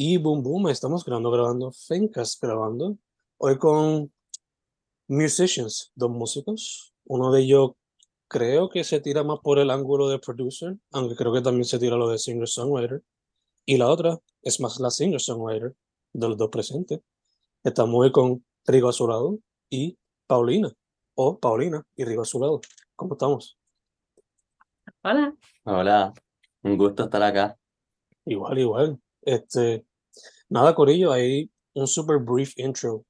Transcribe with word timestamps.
Y 0.00 0.16
boom, 0.16 0.44
boom, 0.44 0.68
estamos 0.68 1.04
grabando, 1.04 1.28
grabando, 1.32 1.72
Fencast 1.72 2.40
grabando. 2.40 2.96
Hoy 3.36 3.58
con 3.58 4.12
musicians, 5.08 5.90
dos 5.96 6.08
músicos. 6.08 6.94
Uno 7.06 7.32
de 7.32 7.42
ellos 7.42 7.72
creo 8.28 8.68
que 8.68 8.84
se 8.84 9.00
tira 9.00 9.24
más 9.24 9.40
por 9.40 9.58
el 9.58 9.72
ángulo 9.72 10.08
de 10.08 10.20
producer, 10.20 10.76
aunque 10.92 11.16
creo 11.16 11.32
que 11.32 11.40
también 11.40 11.64
se 11.64 11.80
tira 11.80 11.96
lo 11.96 12.08
de 12.08 12.18
singer-songwriter. 12.18 13.02
Y 13.66 13.76
la 13.76 13.88
otra 13.88 14.20
es 14.40 14.60
más 14.60 14.78
la 14.78 14.90
singer-songwriter 14.90 15.74
de 16.12 16.28
los 16.28 16.36
dos 16.36 16.50
presentes. 16.50 17.00
Estamos 17.64 17.96
hoy 17.96 18.12
con 18.12 18.46
Rigo 18.66 18.90
Azulado 18.90 19.40
y 19.68 19.98
Paulina, 20.28 20.72
o 21.16 21.40
Paulina 21.40 21.84
y 21.96 22.04
Rigo 22.04 22.22
Azulado. 22.22 22.60
¿Cómo 22.94 23.14
estamos? 23.14 23.58
Hola. 25.02 25.36
Hola, 25.64 26.14
un 26.62 26.78
gusto 26.78 27.02
estar 27.02 27.24
acá. 27.24 27.58
Igual, 28.24 28.60
igual. 28.60 29.00
Este, 29.22 29.87
nada, 30.48 30.74
Corillo, 30.74 31.12
hay 31.12 31.50
un 31.74 31.86
super 31.86 32.18
brief 32.18 32.58
intro, 32.58 33.04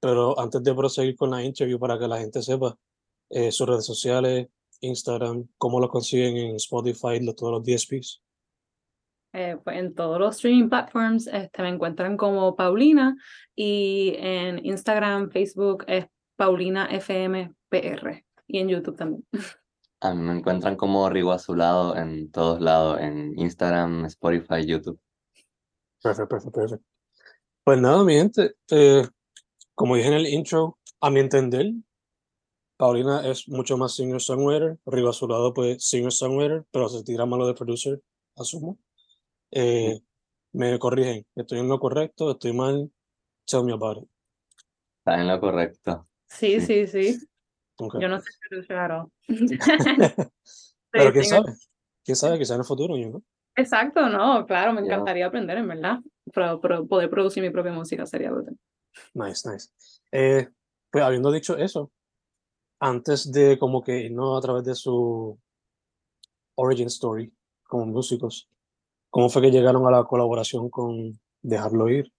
pero 0.00 0.38
antes 0.38 0.62
de 0.62 0.74
proseguir 0.74 1.16
con 1.16 1.30
la 1.30 1.42
interview 1.42 1.78
para 1.78 1.98
que 1.98 2.08
la 2.08 2.18
gente 2.18 2.42
sepa 2.42 2.76
eh, 3.30 3.50
sus 3.50 3.68
redes 3.68 3.86
sociales, 3.86 4.48
Instagram, 4.80 5.48
cómo 5.58 5.80
lo 5.80 5.88
consiguen 5.88 6.36
en 6.36 6.56
Spotify, 6.56 7.18
de 7.20 7.34
todos 7.34 7.52
los 7.52 7.64
DSPs. 7.64 8.22
Eh, 9.34 9.56
pues 9.64 9.78
en 9.78 9.94
todos 9.94 10.18
los 10.18 10.36
streaming 10.36 10.68
platforms 10.68 11.26
este, 11.26 11.62
me 11.62 11.70
encuentran 11.70 12.18
como 12.18 12.54
Paulina 12.54 13.16
y 13.56 14.14
en 14.18 14.64
Instagram, 14.64 15.30
Facebook 15.30 15.84
es 15.86 16.06
Paulina 16.36 16.86
FMPR 16.90 18.24
y 18.46 18.58
en 18.58 18.68
YouTube 18.68 18.96
también. 18.96 19.24
A 20.00 20.14
mí 20.14 20.20
me 20.20 20.36
encuentran 20.36 20.76
como 20.76 21.08
Rigo 21.08 21.32
Azulado 21.32 21.96
en 21.96 22.30
todos 22.30 22.60
lados, 22.60 23.00
en 23.00 23.38
Instagram, 23.38 24.04
Spotify, 24.06 24.66
YouTube. 24.66 24.98
Perfecto, 26.02 26.28
perfecto, 26.28 26.60
perfecto. 26.60 26.86
Pues 27.64 27.80
nada, 27.80 28.02
mi 28.04 28.14
gente, 28.14 28.56
eh, 28.70 29.06
como 29.74 29.96
dije 29.96 30.08
en 30.08 30.14
el 30.14 30.26
intro, 30.26 30.78
a 31.00 31.10
mi 31.10 31.20
entender, 31.20 31.72
Paulina 32.76 33.24
es 33.28 33.48
mucho 33.48 33.76
más 33.76 33.94
singer-songwriter, 33.94 34.78
Rigo 34.86 35.10
Azulado 35.10 35.54
pues 35.54 35.84
singer-songwriter, 35.84 36.66
pero 36.72 36.88
se 36.88 37.04
tira 37.04 37.24
más 37.26 37.38
lo 37.38 37.46
de 37.46 37.54
producer, 37.54 38.02
asumo. 38.36 38.78
Eh, 39.52 40.00
me 40.52 40.78
corrigen, 40.78 41.24
estoy 41.36 41.60
en 41.60 41.68
lo 41.68 41.78
correcto, 41.78 42.32
estoy 42.32 42.52
mal, 42.52 42.90
tell 43.46 43.62
me 43.62 43.72
about 43.72 43.98
it. 43.98 44.08
Está 44.98 45.20
en 45.20 45.28
lo 45.28 45.40
correcto. 45.40 46.08
Sí, 46.26 46.60
sí, 46.60 46.86
sí. 46.86 47.18
Okay. 47.76 48.00
Yo 48.00 48.08
no 48.08 48.20
sé 48.20 48.30
producer 48.48 48.90
all. 48.90 49.12
pero 50.90 51.12
quién 51.12 51.24
Sí, 51.24 51.30
sabe, 51.30 51.52
quién 52.04 52.16
sabe, 52.16 52.38
quizá 52.38 52.54
en 52.54 52.60
el 52.60 52.66
futuro, 52.66 52.96
yo 52.96 53.10
no. 53.10 53.22
Exacto, 53.54 54.08
no, 54.08 54.46
claro, 54.46 54.72
me 54.72 54.80
encantaría 54.80 55.26
aprender, 55.26 55.58
en 55.58 55.68
verdad. 55.68 55.98
Pero, 56.32 56.60
pero 56.60 56.86
poder 56.86 57.10
producir 57.10 57.42
mi 57.42 57.50
propia 57.50 57.72
música 57.72 58.06
sería 58.06 58.30
brutal. 58.30 58.56
Nice, 59.14 59.48
nice. 59.48 59.68
Eh, 60.10 60.48
pues 60.90 61.04
habiendo 61.04 61.30
dicho 61.30 61.56
eso, 61.56 61.90
antes 62.80 63.30
de 63.30 63.58
como 63.58 63.82
que 63.82 64.00
irnos 64.00 64.38
a 64.38 64.40
través 64.42 64.64
de 64.64 64.74
su 64.74 65.38
origin 66.54 66.86
story 66.86 67.32
como 67.64 67.86
músicos, 67.86 68.48
¿cómo 69.10 69.28
fue 69.28 69.42
que 69.42 69.50
llegaron 69.50 69.86
a 69.86 69.90
la 69.90 70.04
colaboración 70.04 70.68
con 70.70 71.18
Dejarlo 71.42 71.88
Ir? 71.88 72.12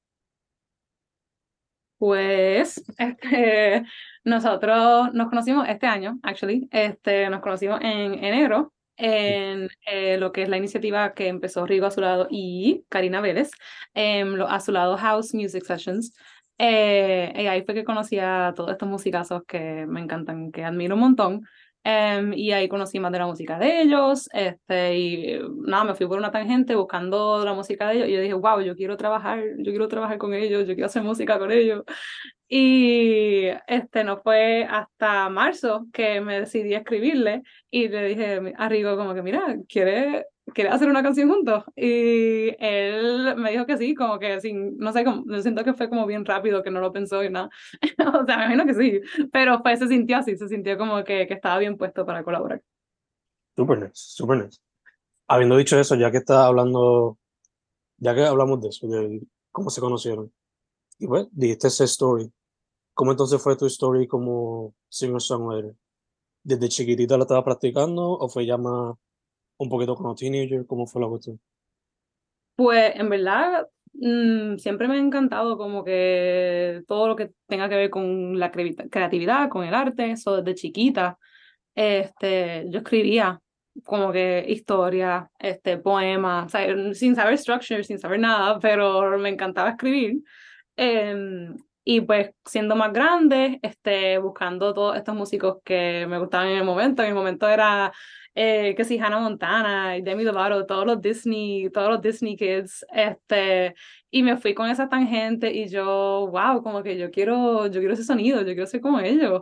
Pues 1.98 2.84
este, 2.98 3.86
nosotros 4.24 5.14
nos 5.14 5.30
conocimos 5.30 5.68
este 5.68 5.88
año, 5.88 6.20
actually, 6.24 6.68
este, 6.72 7.30
nos 7.30 7.42
conocimos 7.42 7.80
en 7.82 8.24
enero 8.24 8.74
en 8.98 9.70
eh, 9.86 10.18
lo 10.18 10.32
que 10.32 10.44
es 10.44 10.50
la 10.50 10.58
iniciativa 10.58 11.14
que 11.14 11.28
empezó 11.28 11.66
Rigo 11.66 11.86
Azulado 11.86 12.28
y 12.30 12.86
Karina 12.90 13.22
Vélez, 13.22 13.52
en 13.94 14.38
los 14.38 14.52
Azulado 14.52 14.98
House 14.98 15.34
Music 15.34 15.64
Sessions. 15.66 16.14
Eh, 16.58 17.34
y 17.36 17.48
ahí 17.48 17.64
fue 17.64 17.74
que 17.74 17.84
conocí 17.84 18.20
a 18.20 18.54
todos 18.56 18.72
estos 18.72 18.88
musicazos 18.88 19.44
que 19.48 19.86
me 19.88 20.02
encantan, 20.02 20.52
que 20.52 20.64
admiro 20.64 20.96
un 20.96 21.02
montón. 21.02 21.42
Em, 21.86 22.32
y 22.34 22.54
ahí 22.54 22.70
conocí 22.70 22.98
más 23.00 23.12
de 23.12 23.20
la 23.20 23.26
música 23.28 23.60
de 23.60 23.82
ellos, 23.82 24.30
este, 24.32 24.98
y 24.98 25.40
nada, 25.66 25.84
me 25.84 25.96
fui 25.96 26.08
por 26.08 26.18
una 26.18 26.32
tangente 26.32 26.76
buscando 26.76 27.44
la 27.44 27.54
música 27.54 27.90
de 27.90 27.96
ellos, 27.96 28.08
y 28.08 28.14
yo 28.14 28.22
dije, 28.22 28.34
wow, 28.36 28.62
yo 28.62 28.74
quiero 28.74 28.96
trabajar, 28.96 29.44
yo 29.58 29.72
quiero 29.72 29.90
trabajar 29.90 30.18
con 30.18 30.34
ellos, 30.34 30.62
yo 30.66 30.76
quiero 30.76 30.86
hacer 30.86 31.04
música 31.04 31.38
con 31.38 31.52
ellos. 31.52 31.84
Y 32.56 33.48
este, 33.66 34.04
no 34.04 34.22
fue 34.22 34.64
hasta 34.66 35.28
marzo 35.28 35.88
que 35.92 36.22
me 36.22 36.42
decidí 36.42 36.76
a 36.76 36.78
escribirle, 36.78 37.42
y 37.72 37.88
le 37.88 38.10
dije 38.10 38.54
a 38.56 38.70
Rigo 38.70 38.96
como 38.96 39.16
que, 39.16 39.24
mira, 39.24 39.58
¿quieres, 39.68 40.26
¿quieres 40.54 40.72
hacer 40.72 40.88
una 40.88 41.02
canción 41.02 41.30
juntos? 41.30 41.64
Y 41.76 42.56
él 42.64 43.34
me 43.38 43.50
dijo 43.50 43.66
que 43.66 43.76
sí, 43.78 43.96
como 43.96 44.20
que 44.20 44.40
sin, 44.40 44.78
no 44.78 44.94
sé, 44.94 45.04
como, 45.04 45.24
siento 45.42 45.64
que 45.64 45.74
fue 45.74 45.90
como 45.90 46.06
bien 46.06 46.26
rápido, 46.26 46.62
que 46.62 46.70
no 46.70 46.80
lo 46.80 46.94
pensó 46.94 47.24
y 47.24 47.32
nada. 47.32 47.50
o 48.22 48.24
sea, 48.24 48.38
me 48.38 48.54
imagino 48.54 48.68
que 48.68 48.76
sí, 48.76 49.02
pero 49.32 49.64
pues 49.64 49.80
se 49.80 49.88
sintió 49.88 50.18
así, 50.18 50.38
se 50.38 50.48
sintió 50.48 50.78
como 50.78 51.04
que, 51.04 51.26
que 51.26 51.34
estaba 51.34 51.58
bien 51.58 51.76
puesto 51.76 52.06
para 52.06 52.24
colaborar. 52.24 52.62
Super 53.56 53.80
nice, 53.80 53.94
super 53.96 54.38
nice. 54.38 54.60
Habiendo 55.28 55.58
dicho 55.58 55.80
eso, 55.80 55.96
ya 55.96 56.12
que 56.12 56.18
está 56.18 56.46
hablando, 56.46 57.18
ya 57.98 58.14
que 58.14 58.22
hablamos 58.22 58.62
de 58.62 58.70
eso, 58.70 58.88
de 58.88 59.24
cómo 59.52 59.72
se 59.72 59.82
conocieron, 59.82 60.32
y 61.00 61.08
pues 61.08 61.26
dijiste 61.32 61.70
esa 61.70 61.86
story, 61.86 62.32
¿cómo 62.94 63.12
entonces 63.12 63.42
fue 63.42 63.56
tu 63.58 63.66
story 63.68 64.08
como 64.08 64.76
singer-songwriter? 64.90 65.76
¿Desde 66.44 66.70
chiquitita 66.70 67.18
la 67.18 67.24
estabas 67.24 67.44
practicando 67.46 68.04
o 68.12 68.30
fue 68.30 68.46
ya 68.46 68.58
más 68.58 68.96
un 69.58 69.70
poquito 69.70 69.96
como 69.96 70.16
teenager? 70.16 70.66
¿Cómo 70.68 70.88
fue 70.88 71.02
la 71.02 71.10
cuestión? 71.10 71.40
Pues 72.56 72.96
en 72.96 73.10
verdad 73.10 73.68
mm, 73.94 74.58
siempre 74.58 74.88
me 74.88 74.96
ha 74.96 75.00
encantado 75.00 75.58
como 75.58 75.84
que 75.84 76.84
todo 76.88 77.08
lo 77.08 77.16
que 77.16 77.32
tenga 77.48 77.68
que 77.70 77.76
ver 77.76 77.90
con 77.90 78.40
la 78.40 78.52
crevi- 78.52 78.90
creatividad, 78.90 79.50
con 79.50 79.66
el 79.66 79.74
arte, 79.74 80.12
eso 80.12 80.38
desde 80.38 80.56
chiquita. 80.56 81.18
Este, 81.76 82.66
yo 82.70 82.80
escribía 82.80 83.42
como 83.86 84.12
que 84.12 84.46
historias, 84.48 85.26
este, 85.40 85.78
poemas, 85.80 86.48
o 86.48 86.50
sea, 86.50 86.94
sin 86.94 87.16
saber 87.16 87.38
structure, 87.38 87.84
sin 87.84 88.00
saber 88.00 88.20
nada, 88.20 88.60
pero 88.60 89.18
me 89.20 89.30
encantaba 89.30 89.72
escribir. 89.72 90.22
Em, 90.76 91.56
y 91.84 92.02
pues 92.02 92.32
siendo 92.46 92.76
más 92.76 92.94
grande, 92.94 93.60
este, 93.62 94.18
buscando 94.18 94.74
todos 94.74 94.96
estos 94.96 95.16
músicos 95.16 95.58
que 95.64 96.06
me 96.08 96.20
gustaban 96.20 96.48
en 96.50 96.58
el 96.58 96.64
momento. 96.64 97.04
En 97.04 97.10
el 97.10 97.16
momento 97.16 97.48
era 97.50 97.92
eh, 98.36 98.74
que 98.76 98.86
sí, 98.86 98.98
Hannah 98.98 99.20
Montana 99.20 99.96
Demi 100.02 100.24
Lovato, 100.24 100.66
todos 100.66 100.86
los 100.86 101.02
Disney, 101.02 101.70
todos 101.72 101.90
los 101.90 102.02
Disney 102.02 102.36
Kids, 102.36 102.86
este, 102.92 103.76
y 104.10 104.24
me 104.24 104.38
fui 104.38 104.54
con 104.54 104.70
esa 104.70 104.90
tangente 104.90 105.52
y 105.54 105.68
yo, 105.68 106.28
wow, 106.32 106.64
como 106.64 106.84
que 106.84 106.98
yo 106.98 107.12
quiero, 107.12 107.68
yo 107.68 107.80
quiero 107.80 107.94
ese 107.94 108.04
sonido, 108.04 108.40
yo 108.40 108.48
quiero 108.48 108.66
ser 108.68 108.82
como 108.82 109.00
ellos. 109.00 109.42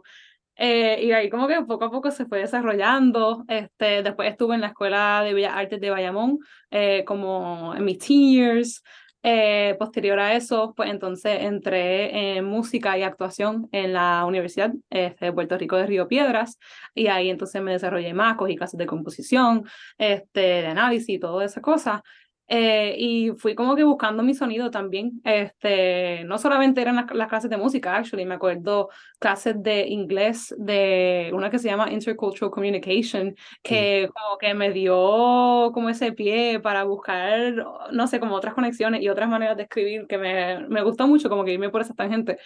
Eh, 0.56 1.00
y 1.06 1.12
ahí 1.12 1.30
como 1.30 1.48
que 1.48 1.60
poco 1.64 1.86
a 1.86 1.92
poco 1.92 2.12
se 2.12 2.26
fue 2.26 2.40
desarrollando. 2.40 3.46
Este, 3.48 4.04
después 4.04 4.30
estuve 4.30 4.56
en 4.56 4.62
la 4.62 4.68
Escuela 4.68 5.24
de 5.24 5.34
Bellas 5.34 5.54
Artes 5.56 5.82
de 5.82 5.90
Bayamón, 5.90 6.40
eh, 6.70 7.04
como 7.06 7.74
en 7.76 7.86
mis 7.86 7.98
teen 8.00 8.32
years. 8.32 8.84
Eh, 9.24 9.76
posterior 9.78 10.20
a 10.20 10.36
eso, 10.36 10.74
pues 10.76 10.90
entonces 10.90 11.44
entré 11.44 12.38
en 12.38 12.46
música 12.46 12.98
y 12.98 13.04
actuación 13.04 13.70
en 13.72 13.94
la 13.94 14.26
Universidad 14.26 14.72
este, 14.90 15.26
de 15.26 15.34
Puerto 15.34 15.60
Rico 15.60 15.78
de 15.78 15.86
Río 15.86 16.08
Piedras 16.08 16.58
y 16.96 17.06
ahí 17.06 17.30
entonces 17.30 17.62
me 17.62 17.72
desarrollé 17.72 18.16
más, 18.16 18.36
cogí 18.36 18.56
clases 18.56 18.80
de 18.80 18.88
composición, 18.88 19.66
este, 20.00 20.40
de 20.40 20.68
análisis 20.68 21.10
y 21.10 21.20
toda 21.20 21.46
esa 21.46 21.62
cosa. 21.62 22.04
Eh, 22.54 22.96
y 22.98 23.32
fui 23.38 23.56
como 23.56 23.78
que 23.78 23.86
buscando 23.86 24.24
mi 24.24 24.34
sonido 24.34 24.70
también. 24.72 25.22
Este, 25.24 26.26
no 26.26 26.38
solamente 26.38 26.82
eran 26.82 26.98
las, 26.98 27.10
las 27.14 27.30
clases 27.30 27.50
de 27.50 27.56
música, 27.56 27.96
actually, 27.96 28.26
me 28.26 28.36
acuerdo 28.36 28.90
clases 29.20 29.64
de 29.64 29.88
inglés 29.88 30.54
de 30.58 31.32
una 31.34 31.50
que 31.50 31.60
se 31.60 31.70
llama 31.70 31.90
Intercultural 31.90 32.52
Communication, 32.52 33.36
que 33.64 34.10
como 34.14 34.38
que 34.38 34.54
me 34.54 34.72
dio 34.72 35.72
como 35.74 35.88
ese 35.88 36.12
pie 36.12 36.60
para 36.60 36.84
buscar, 36.84 37.66
no 37.94 38.08
sé, 38.08 38.20
como 38.20 38.36
otras 38.36 38.54
conexiones 38.54 39.02
y 39.02 39.08
otras 39.08 39.30
maneras 39.30 39.56
de 39.56 39.64
escribir 39.64 40.06
que 40.08 40.18
me, 40.18 40.68
me 40.68 40.84
gustó 40.84 41.08
mucho 41.08 41.30
como 41.30 41.46
que 41.46 41.54
irme 41.54 41.70
por 41.70 41.80
esa 41.80 41.94
tangente. 41.94 42.38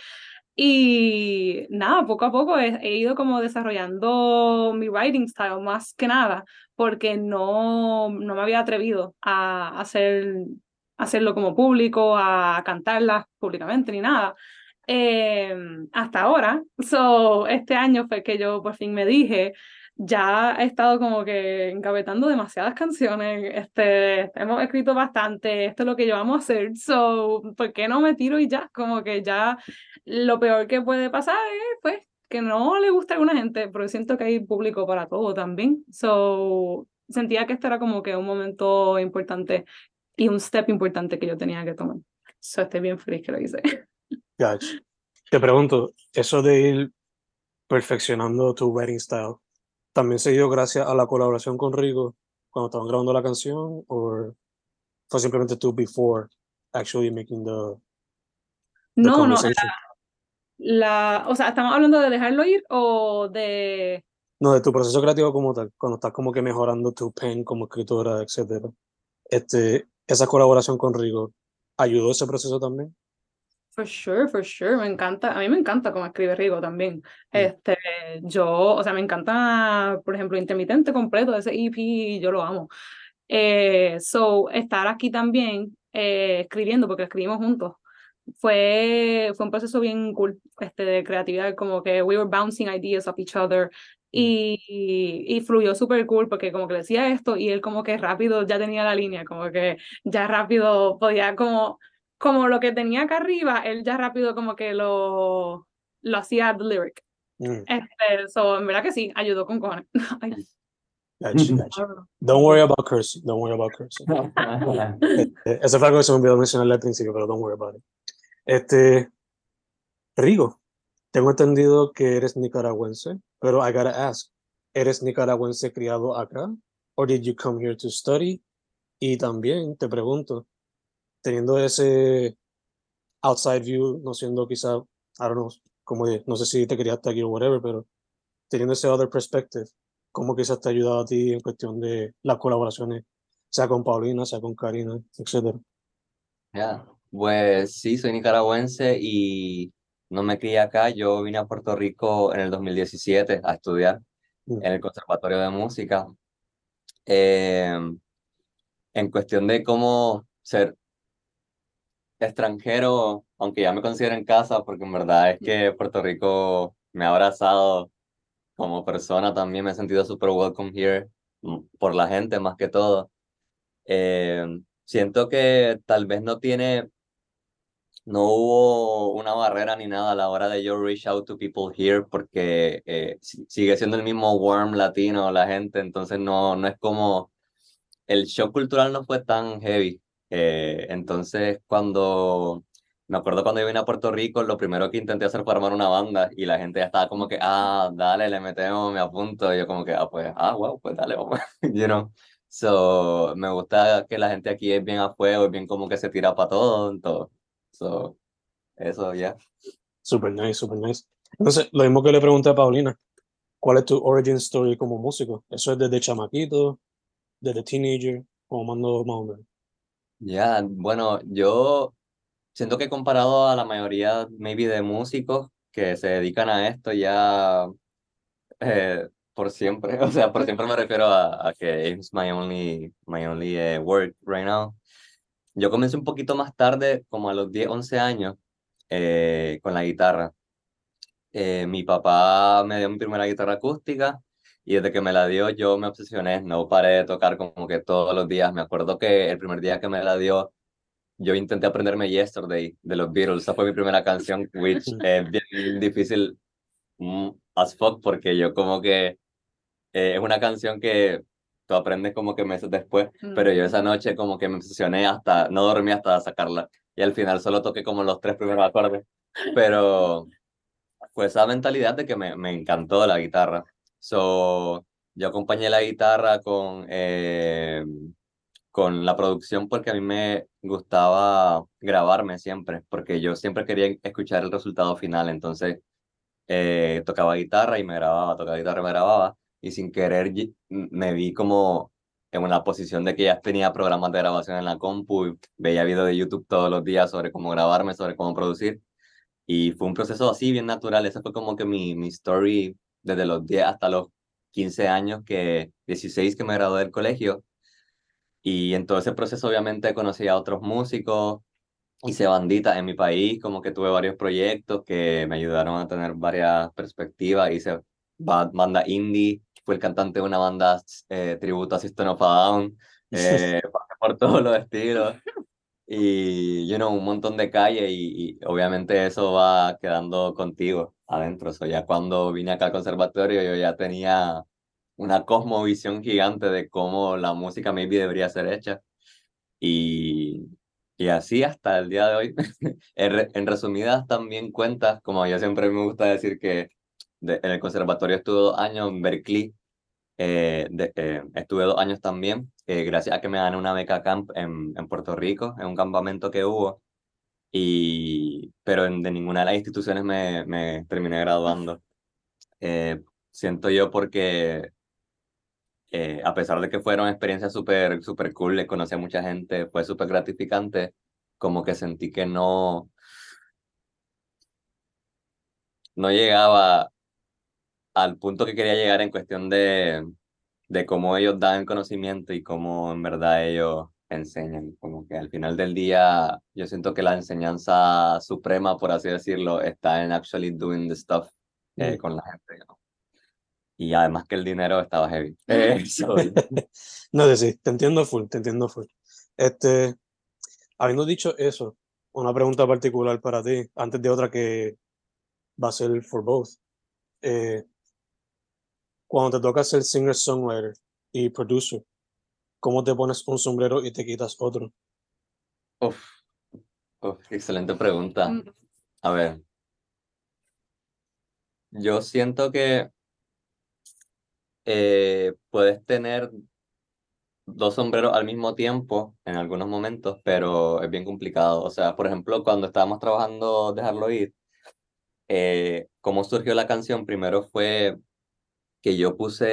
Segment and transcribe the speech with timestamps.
[0.56, 6.46] Y nada, poco a poco he, ido como desarrollando mi writing style más que nada,
[6.76, 10.36] porque no, no me había atrevido a hacer,
[10.98, 14.36] hacerlo como público, a cantarlas públicamente ni nada.
[14.88, 15.56] Eh,
[15.94, 19.54] hasta ahora, so, este año fue que yo por fin me dije,
[19.98, 25.96] ya he estado como que encabetando demasiadas canciones, este, hemos escrito bastante, esto es lo
[25.96, 28.70] que yo vamos a hacer, so, ¿por qué no me tiro y ya?
[28.74, 29.58] Como que ya
[30.04, 33.88] lo peor que puede pasar es, pues, que no le gusta a alguna gente, pero
[33.88, 38.26] siento que hay público para todo también, so, sentía que este era como que un
[38.26, 39.66] momento importante
[40.18, 41.98] y un step importante que yo tenía que tomar.
[42.40, 43.62] So, estoy bien feliz que lo hice.
[44.38, 44.80] Gotcha.
[45.32, 46.92] Te pregunto, eso de ir
[47.68, 49.36] perfeccionando tu writing style,
[49.96, 52.16] ¿también se dio gracias a la colaboración con Rigo
[52.50, 53.86] cuando estaban grabando la canción?
[53.88, 54.34] ¿O
[55.08, 56.28] fue simplemente tú before
[56.74, 57.52] actually making the,
[58.96, 59.36] the No, no,
[60.58, 64.04] la, o sea, ¿estamos hablando de dejarlo ir o de
[64.42, 67.66] No, de tu proceso creativo como tal, cuando estás como que mejorando tu pen como
[67.66, 68.70] escritora, etcétera.
[69.26, 71.32] Este, esa colaboración con Rigo,
[71.78, 72.94] ¿ayudó ese proceso también?
[73.76, 77.04] For sure, for sure, me encanta, a mí me encanta cómo escribe Rigo también.
[77.30, 77.78] Este,
[78.24, 82.70] yo, o sea, me encanta, por ejemplo, Intermitente completo, ese EP, yo lo amo.
[83.28, 87.74] Eh, so, estar aquí también eh, escribiendo, porque escribimos juntos,
[88.38, 93.08] fue, fue un proceso bien cool, este, de creatividad, como que we were bouncing ideas
[93.10, 93.70] off each other,
[94.10, 98.48] y, y, fluyó súper cool porque como que decía esto y él como que rápido
[98.48, 99.76] ya tenía la línea, como que
[100.06, 101.80] ya rápido podía como
[102.26, 105.68] como lo que tenía acá arriba, él ya rápido como que lo,
[106.02, 107.04] lo hacía the lyric.
[107.38, 107.62] Mm.
[107.68, 109.86] Este, so, en verdad que sí, ayudó con cojones.
[110.22, 110.32] Ay,
[111.20, 111.88] Gotcha, gotcha.
[112.20, 113.22] Don't worry about cursing.
[113.24, 114.08] Don't worry about cursing.
[115.20, 117.76] Este, eso fue algo que se me olvidó mencionarle al principio, pero don't worry about
[117.76, 117.84] it.
[118.44, 119.12] Este,
[120.18, 120.60] Rigo,
[121.12, 124.32] tengo entendido que eres nicaragüense, pero I gotta ask,
[124.74, 126.52] ¿eres nicaragüense criado acá?
[126.96, 128.42] Or did you come here to study?
[129.00, 130.48] Y también te pregunto,
[131.26, 132.38] teniendo ese
[133.24, 134.84] outside view, no siendo quizá, I
[135.18, 135.50] don't know,
[135.84, 137.88] como no sé si te querías aquí o whatever, pero
[138.48, 139.66] teniendo ese other perspective,
[140.12, 143.06] ¿cómo quizás te ha ayudado a ti en cuestión de las colaboraciones,
[143.50, 145.60] sea con Paulina, sea con Karina, etcétera?
[146.54, 149.74] Ya, Pues sí, soy nicaragüense y
[150.12, 150.92] no me crié acá.
[150.92, 154.00] Yo vine a Puerto Rico en el 2017 a estudiar
[154.46, 154.64] Mm.
[154.64, 156.06] en el Conservatorio de Música.
[157.04, 157.80] Eh,
[158.94, 160.78] en cuestión de cómo ser
[162.26, 167.06] extranjero, aunque ya me considero en casa, porque en verdad es que Puerto Rico me
[167.06, 167.92] ha abrazado
[168.56, 171.10] como persona también, me he sentido súper welcome here
[171.42, 173.12] mm, por la gente más que todo.
[173.86, 174.46] Eh,
[174.86, 176.90] siento que tal vez no tiene,
[178.06, 181.74] no hubo una barrera ni nada a la hora de yo reach out to people
[181.76, 186.68] here porque eh, si- sigue siendo el mismo warm latino la gente, entonces no, no
[186.68, 187.32] es como,
[188.08, 190.02] el shock cultural no fue tan heavy.
[190.30, 192.64] Eh, entonces cuando,
[193.08, 195.74] me acuerdo cuando yo vine a Puerto Rico, lo primero que intenté hacer fue armar
[195.74, 199.54] una banda y la gente ya estaba como que, ah, dale, le metemos, me apunto,
[199.54, 202.12] y yo como que, ah, pues, ah, wow, pues dale, vamos, you know.
[202.50, 205.98] So, me gusta que la gente aquí es bien a fuego, es bien como que
[205.98, 207.32] se tira para todo, en todo.
[207.72, 208.18] So,
[208.78, 209.36] eso, ya.
[210.02, 211.04] Super nice, super nice.
[211.38, 212.98] Entonces, lo mismo que le pregunté a Paulina,
[213.60, 215.44] ¿cuál es tu origin story como músico?
[215.50, 216.80] ¿Eso es desde chamaquito,
[217.42, 219.46] desde teenager, o mando más o menos?
[220.20, 221.94] Ya, bueno, yo
[222.54, 227.68] siento que comparado a la mayoría, maybe, de músicos que se dedican a esto ya
[228.60, 232.94] eh, por siempre, o sea, por siempre me refiero a, a que it's my only,
[233.08, 234.76] my only eh, work right now.
[235.56, 238.36] Yo comencé un poquito más tarde, como a los 10, 11 años,
[238.90, 240.34] eh, con la guitarra.
[241.34, 244.22] Mi papá me dio mi primera guitarra acústica
[244.66, 247.80] y desde que me la dio yo me obsesioné, no paré de tocar como que
[247.80, 248.52] todos los días.
[248.54, 250.52] Me acuerdo que el primer día que me la dio,
[251.18, 255.80] yo intenté aprenderme Yesterday de los Beatles, esa fue mi primera canción, which es bien
[255.80, 256.38] difícil
[256.98, 259.20] mm, as fuck porque yo como que
[259.94, 261.22] eh, es una canción que
[261.68, 265.50] tú aprendes como que meses después, pero yo esa noche como que me obsesioné hasta,
[265.50, 269.04] no dormí hasta sacarla y al final solo toqué como los tres primeros acordes,
[269.54, 270.28] pero
[271.14, 273.64] pues esa mentalidad de que me, me encantó la guitarra.
[274.08, 274.86] So,
[275.16, 277.84] yo acompañé la guitarra con, eh,
[278.70, 284.44] con la producción porque a mí me gustaba grabarme siempre, porque yo siempre quería escuchar
[284.44, 285.80] el resultado final, entonces
[286.48, 290.32] eh, tocaba guitarra y me grababa, tocaba guitarra y me grababa, y sin querer
[290.70, 291.92] me vi como
[292.32, 295.84] en una posición de que ya tenía programas de grabación en la compu, y veía
[295.84, 298.82] videos de YouTube todos los días sobre cómo grabarme, sobre cómo producir,
[299.48, 303.26] y fue un proceso así, bien natural, esa fue como que mi, mi story desde
[303.26, 304.08] los 10 hasta los
[304.52, 307.44] 15 años, que 16 que me gradué del colegio,
[308.42, 311.42] y en todo ese proceso obviamente conocí a otros músicos,
[312.04, 316.14] hice banditas en mi país, como que tuve varios proyectos que me ayudaron a tener
[316.16, 317.80] varias perspectivas, hice
[318.18, 322.26] ba- banda indie, fui el cantante de una banda eh, tributo a System of a
[322.26, 322.78] Down,
[323.12, 323.62] eh,
[324.00, 325.16] por todos los estilos
[325.88, 331.54] y, you know, un montón de calle y, y obviamente eso va quedando contigo adentro,
[331.54, 334.44] so, ya cuando vine acá al conservatorio yo ya tenía
[334.98, 338.82] una cosmovisión gigante de cómo la música maybe debería ser hecha.
[339.60, 340.48] Y
[340.98, 342.36] Y así hasta el día de hoy.
[342.96, 346.70] en, resumidas también cuentas, como yo siempre me gusta decir que
[347.22, 349.54] en el conservatorio estuve dos años, en Berkeley
[350.18, 354.32] eh, eh, estuve dos años también, eh, gracias a que me gané una beca camp
[354.36, 356.82] en, en Puerto Rico, en un campamento que hubo,
[357.52, 361.82] y, pero de ninguna de las instituciones me, me terminé graduando.
[363.32, 364.72] siento yo porque
[366.24, 369.84] a pesar de que fueron experiencias súper super cool, le conocí a mucha gente, fue
[369.86, 370.94] súper gratificante,
[371.38, 372.90] como que sentí que no,
[375.96, 376.90] no llegaba
[377.94, 380.06] al punto que quería llegar en cuestión de,
[380.76, 384.76] de cómo ellos dan conocimiento y cómo en verdad ellos enseñan.
[384.80, 389.62] Como que al final del día yo siento que la enseñanza suprema, por así decirlo,
[389.62, 391.30] está en actually doing the stuff
[391.78, 391.98] eh, mm.
[391.98, 392.66] con la gente.
[393.78, 395.36] Y además que el dinero estaba heavy.
[395.48, 395.84] Eh,
[397.14, 398.86] no, de sí, te entiendo full, te entiendo full.
[399.38, 399.96] Este,
[400.78, 401.78] habiendo dicho eso,
[402.12, 404.78] una pregunta particular para ti, antes de otra que
[405.62, 406.50] va a ser for both.
[407.22, 407.64] Eh,
[409.08, 410.74] cuando te toca ser singer-songwriter
[411.12, 411.84] y producer,
[412.60, 414.72] ¿cómo te pones un sombrero y te quitas otro?
[415.80, 416.04] Uf,
[417.30, 418.30] excelente pregunta.
[418.30, 418.54] Mm.
[419.04, 419.42] A ver,
[421.72, 422.90] yo siento que
[424.66, 426.32] eh, puedes tener
[427.46, 431.64] dos sombreros al mismo tiempo en algunos momentos, pero es bien complicado.
[431.64, 434.34] O sea, por ejemplo, cuando estábamos trabajando Dejarlo Ir,
[435.28, 437.98] eh, cómo surgió la canción, primero fue
[438.86, 439.48] que yo puse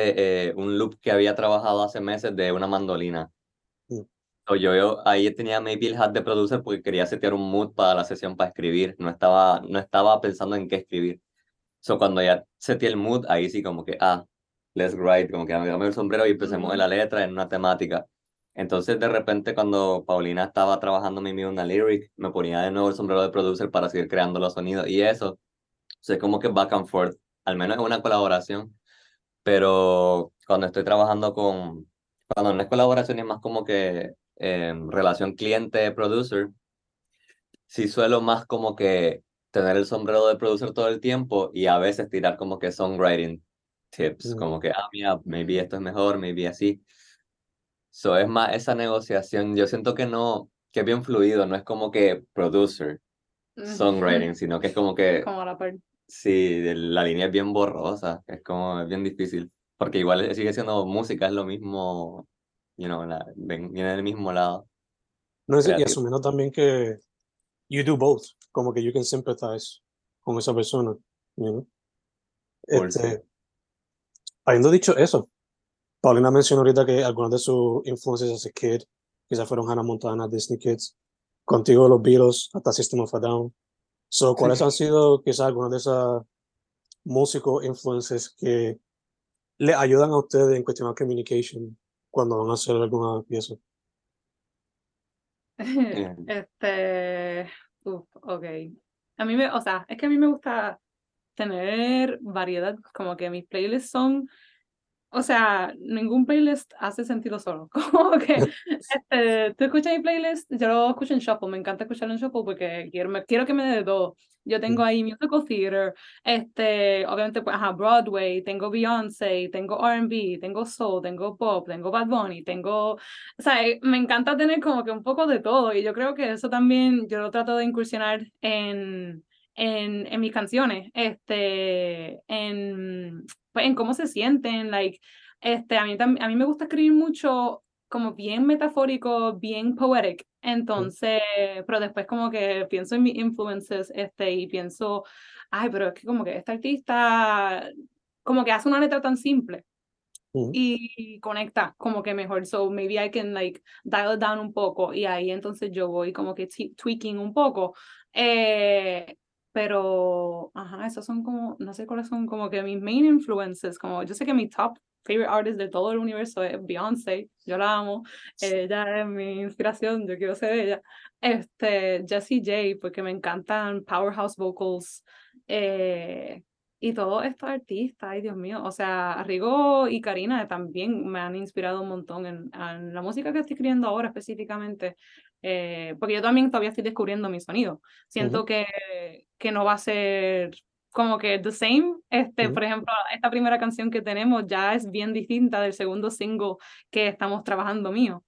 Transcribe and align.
eh, 0.50 0.52
un 0.56 0.76
loop 0.76 1.00
que 1.00 1.10
había 1.10 1.34
trabajado 1.34 1.82
hace 1.82 2.02
meses 2.02 2.36
de 2.36 2.52
una 2.52 2.66
mandolina. 2.66 3.32
Mm. 3.88 4.02
yo, 4.60 4.76
yo, 4.76 5.08
ahí 5.08 5.30
tenía 5.34 5.58
maybe 5.58 5.86
el 5.86 5.96
hat 5.96 6.10
de 6.12 6.20
producer 6.20 6.62
porque 6.62 6.82
quería 6.82 7.06
setear 7.06 7.32
un 7.32 7.50
mood 7.50 7.72
para 7.72 7.94
la 7.94 8.04
sesión 8.04 8.36
para 8.36 8.48
escribir. 8.48 8.94
No 8.98 9.08
estaba, 9.08 9.62
no 9.66 9.78
estaba 9.78 10.20
pensando 10.20 10.54
en 10.54 10.68
qué 10.68 10.76
escribir. 10.76 11.22
So, 11.80 11.96
cuando 11.98 12.22
ya 12.22 12.44
seteé 12.58 12.90
el 12.90 12.96
mood, 12.98 13.24
ahí 13.26 13.48
sí 13.48 13.62
como 13.62 13.86
que, 13.86 13.96
ah, 14.00 14.22
let's 14.74 14.94
write, 14.94 15.30
como 15.30 15.46
que 15.46 15.54
dame 15.54 15.86
el 15.86 15.94
sombrero 15.94 16.26
y 16.26 16.32
empecemos 16.32 16.70
en 16.70 16.78
la 16.78 16.88
letra, 16.88 17.24
en 17.24 17.32
una 17.32 17.48
temática. 17.48 18.06
Entonces, 18.54 19.00
de 19.00 19.08
repente, 19.08 19.54
cuando 19.54 20.04
Paulina 20.06 20.44
estaba 20.44 20.78
trabajando 20.78 21.22
mi 21.22 21.32
una 21.44 21.64
lyric, 21.64 22.12
me 22.16 22.30
ponía 22.30 22.60
de 22.60 22.70
nuevo 22.70 22.90
el 22.90 22.94
sombrero 22.94 23.22
de 23.22 23.30
producer 23.30 23.70
para 23.70 23.88
seguir 23.88 24.08
creando 24.08 24.38
los 24.40 24.52
sonidos 24.52 24.88
y 24.88 25.00
eso. 25.00 25.30
O 25.32 25.38
sea, 26.02 26.18
como 26.18 26.38
que 26.38 26.48
back 26.48 26.72
and 26.74 26.86
forth, 26.86 27.16
al 27.46 27.56
menos 27.56 27.78
es 27.78 27.82
una 27.82 28.02
colaboración. 28.02 28.76
Pero 29.42 30.32
cuando 30.46 30.66
estoy 30.66 30.84
trabajando 30.84 31.34
con, 31.34 31.90
cuando 32.28 32.54
no 32.54 32.62
es 32.62 32.68
colaboración, 32.68 33.18
es 33.18 33.24
más 33.24 33.40
como 33.40 33.64
que 33.64 34.14
eh, 34.36 34.74
relación 34.88 35.34
cliente-producer, 35.34 36.48
sí 37.66 37.88
suelo 37.88 38.20
más 38.20 38.46
como 38.46 38.76
que 38.76 39.22
tener 39.50 39.76
el 39.76 39.86
sombrero 39.86 40.26
de 40.26 40.36
producer 40.36 40.72
todo 40.72 40.88
el 40.88 41.00
tiempo 41.00 41.50
y 41.54 41.66
a 41.66 41.78
veces 41.78 42.08
tirar 42.08 42.36
como 42.36 42.58
que 42.58 42.72
songwriting 42.72 43.42
tips, 43.90 44.34
como 44.34 44.58
que, 44.58 44.70
ah, 44.70 44.88
mira, 44.92 45.20
maybe 45.24 45.58
esto 45.58 45.76
es 45.76 45.82
mejor, 45.82 46.18
maybe 46.18 46.48
así. 46.48 46.82
So 47.90 48.16
es 48.16 48.26
más 48.26 48.54
esa 48.56 48.74
negociación, 48.74 49.54
yo 49.54 49.66
siento 49.66 49.94
que 49.94 50.06
no, 50.06 50.48
que 50.72 50.80
es 50.80 50.86
bien 50.86 51.04
fluido, 51.04 51.46
no 51.46 51.54
es 51.54 51.62
como 51.62 51.90
que 51.90 52.24
producer, 52.32 53.00
songwriting, 53.54 54.34
sino 54.34 54.58
que 54.58 54.68
es 54.68 54.74
como 54.74 54.94
que... 54.96 55.22
Como 55.22 55.44
la 55.44 55.58
parte. 55.58 55.80
Sí, 56.14 56.60
la 56.74 57.04
línea 57.04 57.24
es 57.24 57.32
bien 57.32 57.54
borrosa, 57.54 58.22
es 58.26 58.42
como, 58.42 58.82
es 58.82 58.86
bien 58.86 59.02
difícil, 59.02 59.50
porque 59.78 59.98
igual 59.98 60.34
sigue 60.34 60.52
siendo 60.52 60.84
música, 60.84 61.26
es 61.26 61.32
lo 61.32 61.46
mismo, 61.46 62.28
you 62.76 62.86
know, 62.86 63.02
viene 63.34 63.92
del 63.92 64.02
mismo 64.02 64.30
lado. 64.30 64.68
No, 65.46 65.58
es, 65.58 65.66
y 65.66 65.82
asumiendo 65.82 66.20
también 66.20 66.52
que 66.52 66.98
you 67.70 67.82
do 67.82 67.96
both, 67.96 68.24
como 68.50 68.74
que 68.74 68.82
you 68.82 68.92
can 68.92 69.04
sympathize 69.04 69.80
con 70.20 70.36
esa 70.36 70.54
persona, 70.54 70.94
you 71.36 71.66
este, 72.64 73.24
Habiendo 74.44 74.70
dicho 74.70 74.94
eso, 74.94 75.30
Paulina 76.02 76.30
mencionó 76.30 76.60
ahorita 76.60 76.84
que 76.84 77.02
algunas 77.02 77.30
de 77.30 77.38
sus 77.38 77.86
influencias 77.86 78.32
as 78.32 78.46
a 78.46 78.50
kid 78.50 78.82
quizás 79.30 79.48
fueron 79.48 79.70
Hannah 79.70 79.82
Montana, 79.82 80.28
Disney 80.28 80.58
Kids, 80.58 80.94
contigo 81.42 81.88
los 81.88 82.02
Beatles, 82.02 82.50
hasta 82.52 82.70
System 82.70 83.00
of 83.00 83.14
a 83.14 83.18
Down. 83.18 83.54
So, 84.14 84.36
¿Cuáles 84.36 84.60
han 84.60 84.70
sido 84.70 85.22
quizás 85.22 85.46
algunos 85.46 85.70
de 85.70 85.78
esos 85.78 86.24
músicos, 87.02 87.64
influencers 87.64 88.36
que 88.38 88.78
le 89.56 89.74
ayudan 89.74 90.10
a 90.10 90.18
ustedes 90.18 90.54
en 90.54 90.64
cuestión 90.64 90.90
de 90.90 90.94
communication 90.94 91.78
cuando 92.10 92.36
van 92.36 92.50
a 92.50 92.52
hacer 92.52 92.76
alguna 92.76 93.22
pieza? 93.22 93.54
Este, 96.28 97.50
uf, 97.84 98.04
ok. 98.16 98.44
A 99.16 99.24
mí 99.24 99.34
me, 99.34 99.50
o 99.50 99.62
sea, 99.62 99.86
es 99.88 99.96
que 99.96 100.04
a 100.04 100.08
mí 100.10 100.18
me 100.18 100.26
gusta 100.26 100.78
tener 101.34 102.18
variedad, 102.20 102.76
como 102.92 103.16
que 103.16 103.30
mis 103.30 103.46
playlists 103.46 103.92
son, 103.92 104.28
o 105.12 105.22
sea, 105.22 105.74
ningún 105.78 106.26
playlist 106.26 106.72
hace 106.78 107.04
sentido 107.04 107.38
solo, 107.38 107.68
como 107.92 108.12
que 108.18 108.34
este, 108.66 109.54
tú 109.54 109.64
escuchas 109.64 109.96
mi 109.96 110.02
playlist, 110.02 110.50
yo 110.54 110.68
lo 110.68 110.90
escucho 110.90 111.14
en 111.14 111.20
shuffle, 111.20 111.48
me 111.48 111.58
encanta 111.58 111.84
escucharlo 111.84 112.14
en 112.14 112.20
shuffle 112.20 112.42
porque 112.44 112.88
quiero, 112.90 113.10
me, 113.10 113.24
quiero 113.24 113.46
que 113.46 113.54
me 113.54 113.64
dé 113.64 113.76
de 113.76 113.84
todo. 113.84 114.16
Yo 114.44 114.60
tengo 114.60 114.82
ahí 114.82 115.04
musical 115.04 115.44
theater, 115.46 115.94
este, 116.24 117.06
obviamente, 117.06 117.42
pues, 117.42 117.54
ajá, 117.54 117.70
Broadway, 117.72 118.42
tengo 118.42 118.70
Beyoncé, 118.70 119.48
tengo 119.52 119.78
R&B, 119.88 120.38
tengo 120.40 120.66
soul, 120.66 121.00
tengo 121.00 121.36
pop, 121.36 121.64
tengo 121.68 121.92
Bad 121.92 122.08
Bunny, 122.08 122.42
tengo, 122.42 122.94
o 122.94 122.98
sea, 123.38 123.64
eh, 123.64 123.78
me 123.82 123.98
encanta 123.98 124.36
tener 124.36 124.58
como 124.58 124.82
que 124.82 124.90
un 124.90 125.04
poco 125.04 125.28
de 125.28 125.38
todo 125.38 125.72
y 125.72 125.84
yo 125.84 125.92
creo 125.94 126.14
que 126.14 126.32
eso 126.32 126.50
también 126.50 127.06
yo 127.08 127.20
lo 127.20 127.30
trato 127.30 127.56
de 127.56 127.64
incursionar 127.64 128.26
en 128.40 129.22
en, 129.54 130.06
en 130.06 130.20
mis 130.20 130.32
canciones, 130.32 130.90
este, 130.94 132.20
en, 132.28 133.24
pues, 133.52 133.66
en 133.66 133.74
cómo 133.74 133.94
se 133.94 134.06
sienten, 134.06 134.70
like, 134.70 135.00
este, 135.40 135.76
a 135.76 135.84
mí, 135.84 135.96
a 135.98 136.28
mí 136.28 136.36
me 136.36 136.44
gusta 136.44 136.64
escribir 136.64 136.92
mucho 136.92 137.62
como 137.88 138.14
bien 138.14 138.46
metafórico, 138.46 139.34
bien 139.34 139.76
poetic, 139.76 140.24
entonces, 140.40 141.20
pero 141.66 141.78
después 141.80 142.06
como 142.06 142.30
que 142.30 142.66
pienso 142.70 142.94
en 142.94 143.02
mis 143.02 143.16
influences, 143.16 143.92
este, 143.94 144.32
y 144.32 144.46
pienso, 144.46 145.04
ay, 145.50 145.68
pero 145.70 145.88
es 145.88 145.94
que 145.94 146.06
como 146.06 146.24
que 146.24 146.36
este 146.36 146.52
artista, 146.52 147.68
como 148.22 148.44
que 148.44 148.52
hace 148.52 148.68
una 148.68 148.80
letra 148.80 149.00
tan 149.00 149.16
simple, 149.16 149.64
y 150.34 151.20
conecta 151.20 151.74
como 151.76 152.02
que 152.02 152.14
mejor. 152.14 152.46
So 152.46 152.70
maybe 152.70 152.94
I 152.94 153.10
can 153.10 153.34
like 153.34 153.62
dial 153.84 154.18
down 154.18 154.38
un 154.38 154.52
poco 154.52 154.94
y 154.94 155.04
ahí 155.04 155.30
entonces 155.30 155.70
yo 155.72 155.88
voy 155.88 156.12
como 156.12 156.34
que 156.34 156.48
tweaking 156.74 157.18
un 157.18 157.34
poco. 157.34 157.74
Eh, 158.12 159.16
pero, 159.52 160.50
ajá, 160.54 160.86
esos 160.86 161.04
son 161.04 161.22
como, 161.22 161.56
no 161.58 161.74
sé 161.74 161.86
cuáles 161.86 162.08
son 162.08 162.26
como 162.26 162.48
que 162.50 162.62
mis 162.62 162.80
main 162.80 163.04
influences, 163.04 163.78
como 163.78 164.02
yo 164.02 164.14
sé 164.14 164.24
que 164.24 164.34
mi 164.34 164.48
top 164.48 164.78
favorite 165.04 165.30
artist 165.30 165.58
de 165.58 165.68
todo 165.68 165.92
el 165.92 165.98
universo 165.98 166.42
es 166.42 166.64
Beyoncé, 166.64 167.28
yo 167.44 167.58
la 167.58 167.74
amo, 167.74 168.02
ella 168.40 169.00
es 169.00 169.06
mi 169.06 169.40
inspiración, 169.40 170.06
yo 170.06 170.16
quiero 170.16 170.34
ser 170.34 170.52
ella. 170.52 170.82
Este, 171.20 172.04
Jessie 172.08 172.42
J, 172.44 172.78
porque 172.80 173.02
me 173.02 173.10
encantan 173.10 173.84
powerhouse 173.84 174.36
vocals, 174.36 175.04
eh, 175.48 176.42
y 176.80 176.94
todos 176.94 177.24
estos 177.24 177.48
artistas, 177.48 178.10
ay 178.10 178.22
Dios 178.22 178.36
mío, 178.36 178.60
o 178.64 178.72
sea, 178.72 179.22
Rigo 179.24 179.86
y 179.86 180.00
Karina 180.00 180.48
también 180.48 181.06
me 181.06 181.20
han 181.20 181.36
inspirado 181.36 181.82
un 181.82 181.88
montón 181.88 182.26
en, 182.26 182.50
en 182.52 182.92
la 182.92 183.02
música 183.02 183.32
que 183.32 183.38
estoy 183.38 183.54
escribiendo 183.54 183.86
ahora 183.86 184.08
específicamente. 184.08 184.96
Eh, 185.42 185.96
porque 185.98 186.14
yo 186.14 186.22
también 186.22 186.50
todavía 186.50 186.70
estoy 186.70 186.84
descubriendo 186.84 187.28
mi 187.28 187.40
sonido. 187.40 187.80
Siento 188.08 188.44
que, 188.44 188.66
que 189.42 189.50
no 189.50 189.64
va 189.64 189.72
a 189.72 189.78
ser 189.78 190.52
como 190.92 191.18
que 191.18 191.40
the 191.40 191.50
same. 191.50 191.96
Este, 192.08 192.48
Por 192.48 192.62
ejemplo, 192.62 192.92
esta 193.12 193.28
primera 193.28 193.58
canción 193.58 193.90
que 193.90 194.00
tenemos 194.00 194.46
ya 194.46 194.74
es 194.74 194.88
bien 194.88 195.12
distinta 195.12 195.60
del 195.60 195.72
segundo 195.72 196.12
single 196.12 196.54
que 196.92 197.08
estamos 197.08 197.42
trabajando 197.42 197.90
mío. 197.90 198.22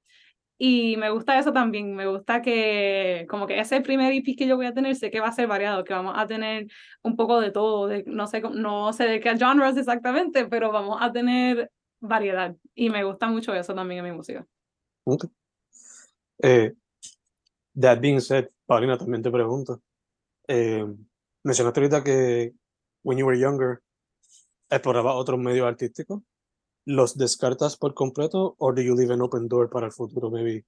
Y 0.59 0.97
me 0.97 1.11
gusta 1.11 1.39
eso 1.39 1.53
también, 1.53 1.95
me 1.95 2.07
gusta 2.09 2.43
que 2.43 3.27
como 3.29 3.47
que 3.47 3.61
ese 3.61 3.81
primer 3.81 4.13
EP 4.13 4.37
que 4.37 4.47
yo 4.47 4.57
voy 4.57 4.67
a 4.67 4.75
tener, 4.75 4.97
sé 4.97 5.11
que 5.11 5.21
va 5.21 5.29
a 5.29 5.33
ser 5.33 5.47
variado, 5.47 5.85
que 5.85 5.95
vamos 5.95 6.15
a 6.17 6.27
tener 6.27 6.67
un 7.03 7.15
poco 7.17 7.41
de 7.41 7.51
todo, 7.53 7.87
de, 7.87 8.03
no, 8.07 8.27
sé, 8.27 8.41
no 8.41 8.93
sé 8.93 9.05
de 9.05 9.21
qué 9.21 9.37
genres 9.37 9.77
exactamente, 9.77 10.47
pero 10.47 10.73
vamos 10.73 10.99
a 11.01 11.13
tener 11.13 11.71
variedad 12.01 12.57
y 12.75 12.91
me 12.91 13.05
gusta 13.05 13.29
mucho 13.29 13.55
eso 13.55 13.75
también 13.75 14.05
en 14.05 14.11
mi 14.11 14.17
música. 14.17 14.47
Okay. 15.05 15.31
Eh, 16.43 16.73
that 17.81 18.01
being 18.01 18.21
said, 18.21 18.49
Paulina, 18.67 18.97
también 18.97 19.23
te 19.23 19.31
pregunto, 19.31 19.81
eh, 20.49 20.85
mencionaste 21.43 21.81
ahorita 21.81 22.05
que 22.05 22.53
when 23.03 23.19
you 23.19 23.27
were 23.27 23.39
younger 23.39 23.81
exploraba 24.71 25.15
otros 25.15 25.39
medios 25.39 25.67
artísticos. 25.67 26.23
¿Los 26.87 27.17
descartas 27.17 27.77
por 27.77 27.95
completo 27.95 28.57
o 28.59 28.73
do 28.73 28.83
you 28.83 28.95
leave 28.95 29.15
an 29.15 29.23
open 29.23 29.49
door 29.49 29.71
para 29.71 29.87
el 29.87 29.93
futuro, 29.93 30.31
maybe? 30.31 30.65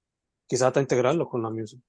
Quizás 0.47 0.69
hasta 0.69 0.81
integrarlos 0.81 1.29
con 1.29 1.43
la 1.43 1.49
música. 1.49 1.83